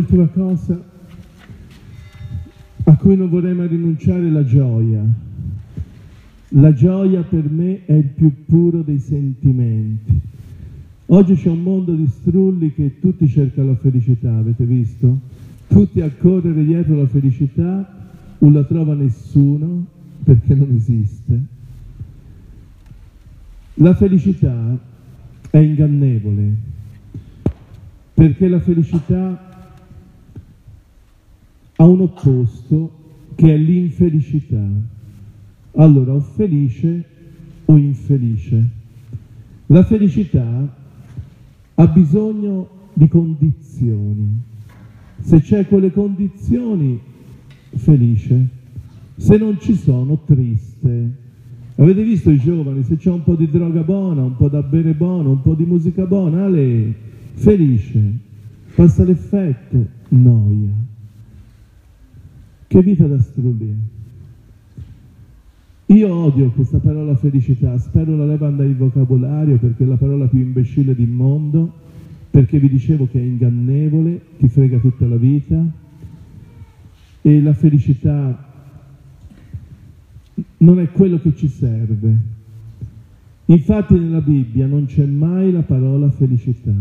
[0.10, 0.82] L'ultima cosa
[2.86, 5.04] a cui non vorrei mai rinunciare la gioia.
[6.50, 10.18] La gioia per me è il più puro dei sentimenti.
[11.08, 15.20] Oggi c'è un mondo di strulli che tutti cercano la felicità, avete visto?
[15.68, 19.88] Tutti a correre dietro la felicità, non la trova nessuno
[20.24, 21.42] perché non esiste.
[23.74, 24.80] La felicità
[25.50, 26.56] è ingannevole,
[28.14, 29.47] perché la felicità
[31.78, 32.92] ha un opposto
[33.36, 34.66] che è l'infelicità.
[35.76, 37.06] Allora, o felice
[37.66, 38.70] o infelice.
[39.68, 40.76] La felicità
[41.76, 44.42] ha bisogno di condizioni.
[45.20, 47.00] Se c'è quelle condizioni,
[47.76, 48.48] felice.
[49.16, 51.26] Se non ci sono, triste.
[51.76, 54.94] Avete visto i giovani, se c'è un po' di droga buona, un po' da bere
[54.94, 56.94] buono, un po' di musica buona, Ale,
[57.34, 58.18] felice.
[58.74, 60.96] Passa l'effetto, noia.
[62.68, 63.96] Che vita da strullire.
[65.88, 70.40] Io odio questa parola felicità, spero la levano dal vocabolario perché è la parola più
[70.40, 71.74] imbecille del mondo,
[72.30, 75.64] perché vi dicevo che è ingannevole, ti frega tutta la vita
[77.22, 78.46] e la felicità
[80.58, 82.16] non è quello che ci serve.
[83.46, 86.76] Infatti nella Bibbia non c'è mai la parola felicità,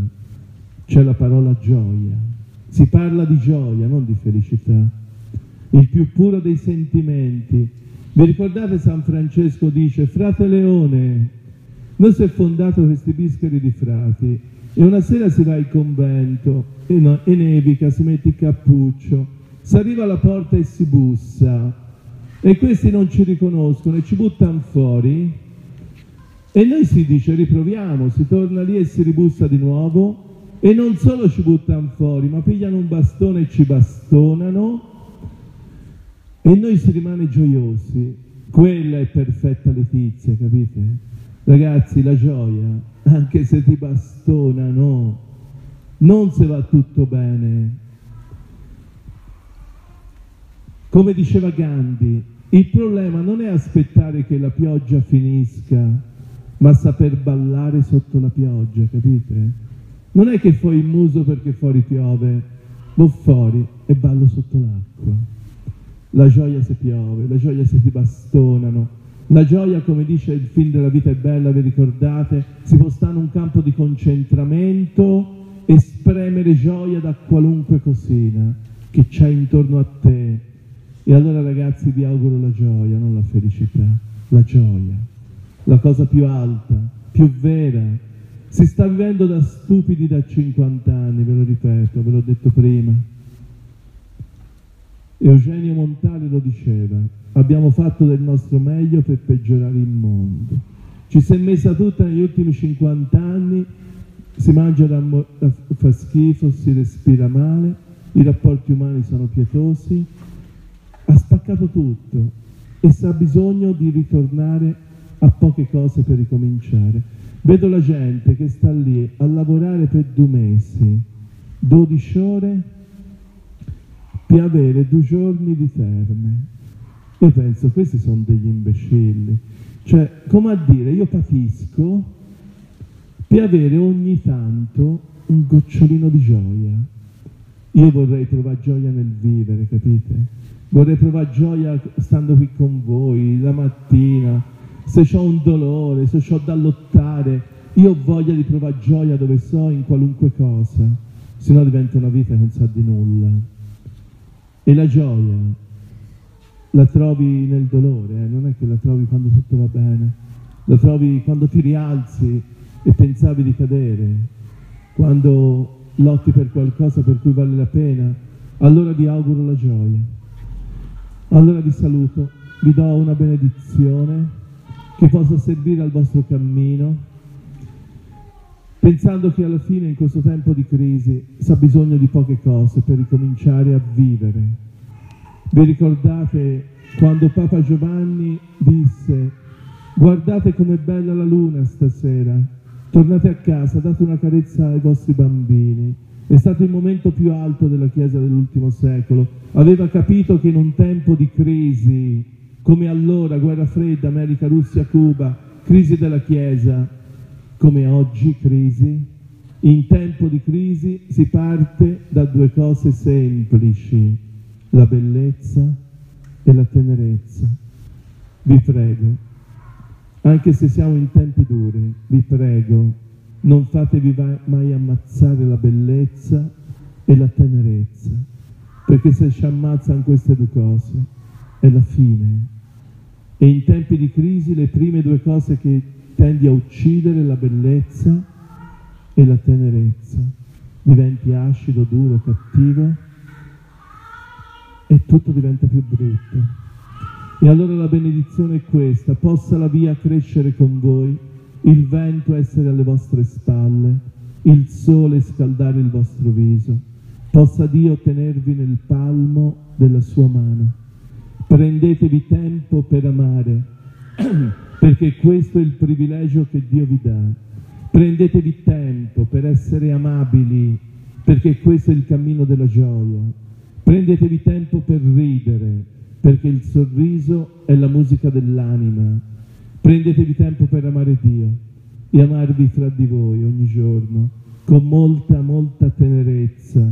[0.84, 2.16] c'è la parola gioia.
[2.68, 5.05] Si parla di gioia, non di felicità.
[5.76, 7.68] Il più puro dei sentimenti.
[8.14, 11.28] Vi ricordate San Francesco dice, frate Leone,
[11.96, 14.40] noi si è fondato questi bischeri di frati.
[14.72, 19.26] E una sera si va al convento e, no- e nevica, si mette il cappuccio,
[19.60, 21.74] si arriva alla porta e si bussa.
[22.40, 25.30] E questi non ci riconoscono e ci buttano fuori.
[26.52, 30.56] E noi si dice riproviamo, si torna lì e si ribussa di nuovo.
[30.58, 34.94] E non solo ci buttano fuori ma pigliano un bastone e ci bastonano
[36.47, 38.16] e noi si rimane gioiosi.
[38.51, 40.80] Quella è perfetta letizia, capite?
[41.42, 45.18] Ragazzi, la gioia, anche se ti bastonano,
[45.99, 47.76] non se va tutto bene.
[50.88, 56.01] Come diceva Gandhi, il problema non è aspettare che la pioggia finisca,
[56.59, 59.53] ma saper ballare sotto la pioggia, capite?
[60.12, 62.40] Non è che fai il muso perché fuori piove,
[62.94, 65.34] vado fuori e ballo sotto l'acqua.
[66.16, 68.88] La gioia se piove, la gioia se ti bastonano,
[69.26, 73.12] la gioia, come dice il film della vita è bella, vi ricordate, si può stare
[73.12, 78.54] in un campo di concentramento e spremere gioia da qualunque cosina
[78.88, 80.38] che c'è intorno a te.
[81.04, 83.86] E allora ragazzi vi auguro la gioia, non la felicità,
[84.28, 84.96] la gioia,
[85.64, 86.76] la cosa più alta,
[87.10, 87.84] più vera.
[88.48, 92.94] Si sta vivendo da stupidi da 50 anni, ve lo ripeto, ve l'ho detto prima.
[95.18, 96.96] Eugenio Montale lo diceva,
[97.32, 100.58] abbiamo fatto del nostro meglio per peggiorare il mondo.
[101.08, 103.64] Ci si è messa tutta negli ultimi 50 anni,
[104.36, 107.74] si mangia da da- fa schifo, si respira male,
[108.12, 110.04] i rapporti umani sono pietosi,
[111.06, 112.30] ha spaccato tutto
[112.80, 114.74] e sa bisogno di ritornare
[115.18, 117.00] a poche cose per ricominciare.
[117.40, 121.00] Vedo la gente che sta lì a lavorare per due mesi,
[121.58, 122.62] 12 ore,
[124.26, 126.44] per avere due giorni di terme.
[127.18, 129.38] Io penso, questi sono degli imbecilli.
[129.84, 132.02] Cioè, come a dire, io patisco
[133.26, 136.76] per avere ogni tanto un gocciolino di gioia.
[137.72, 140.14] Io vorrei trovare gioia nel vivere, capite?
[140.68, 144.42] Vorrei provare gioia stando qui con voi la mattina,
[144.84, 149.36] se ho un dolore, se ho da lottare, Io ho voglia di provare gioia dove
[149.38, 150.88] so, in qualunque cosa,
[151.36, 153.28] se no diventa una vita che non sa di nulla.
[154.68, 155.36] E la gioia
[156.70, 158.26] la trovi nel dolore, eh?
[158.26, 160.12] non è che la trovi quando tutto va bene,
[160.64, 162.42] la trovi quando ti rialzi
[162.82, 164.16] e pensavi di cadere,
[164.96, 168.12] quando lotti per qualcosa per cui vale la pena,
[168.58, 170.00] allora vi auguro la gioia.
[171.28, 172.28] Allora vi saluto,
[172.62, 174.28] vi do una benedizione
[174.98, 176.96] che possa servire al vostro cammino
[178.87, 182.82] pensando che alla fine in questo tempo di crisi si ha bisogno di poche cose
[182.82, 184.41] per ricominciare a vivere.
[185.51, 186.66] Vi ricordate
[186.97, 189.32] quando Papa Giovanni disse
[189.97, 192.39] guardate com'è bella la luna stasera,
[192.91, 195.93] tornate a casa, date una carezza ai vostri bambini.
[196.28, 199.26] È stato il momento più alto della Chiesa dell'ultimo secolo.
[199.55, 202.24] Aveva capito che in un tempo di crisi,
[202.62, 206.89] come allora, guerra fredda, America, Russia, Cuba, crisi della Chiesa,
[207.57, 209.04] come oggi crisi,
[209.61, 214.16] in tempo di crisi si parte da due cose semplici,
[214.70, 215.74] la bellezza
[216.42, 217.48] e la tenerezza.
[218.42, 219.16] Vi prego,
[220.22, 222.92] anche se siamo in tempi duri, vi prego,
[223.40, 226.48] non fatevi mai ammazzare la bellezza
[227.04, 228.11] e la tenerezza,
[228.86, 230.92] perché se ci ammazzano queste due cose
[231.61, 232.46] è la fine.
[233.38, 235.82] E in tempi di crisi le prime due cose che
[236.16, 238.24] tendi a uccidere la bellezza
[239.14, 240.18] e la tenerezza,
[240.82, 242.94] diventi acido, duro, cattivo
[244.88, 246.64] e tutto diventa più brutto.
[247.40, 251.16] E allora la benedizione è questa, possa la via crescere con voi,
[251.62, 253.98] il vento essere alle vostre spalle,
[254.42, 256.78] il sole scaldare il vostro viso,
[257.30, 260.72] possa Dio tenervi nel palmo della sua mano.
[261.46, 263.74] Prendetevi tempo per amare
[264.80, 267.20] perché questo è il privilegio che Dio vi dà.
[267.90, 270.78] Prendetevi tempo per essere amabili,
[271.24, 273.20] perché questo è il cammino della gioia.
[273.82, 275.84] Prendetevi tempo per ridere,
[276.20, 279.18] perché il sorriso è la musica dell'anima.
[279.80, 281.48] Prendetevi tempo per amare Dio
[282.10, 284.30] e amarvi fra di voi ogni giorno,
[284.64, 286.84] con molta, molta tenerezza,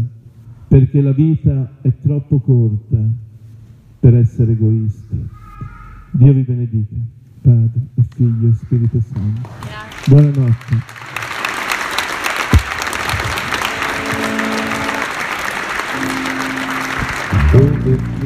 [0.69, 3.03] perché la vita è troppo corta
[3.99, 5.17] per essere egoisti.
[6.13, 7.14] Dio vi benedica.
[7.45, 7.69] Padre
[7.99, 9.51] e Figlio e Spirito Santo.
[10.07, 10.83] Buonanotte.
[17.51, 18.24] Come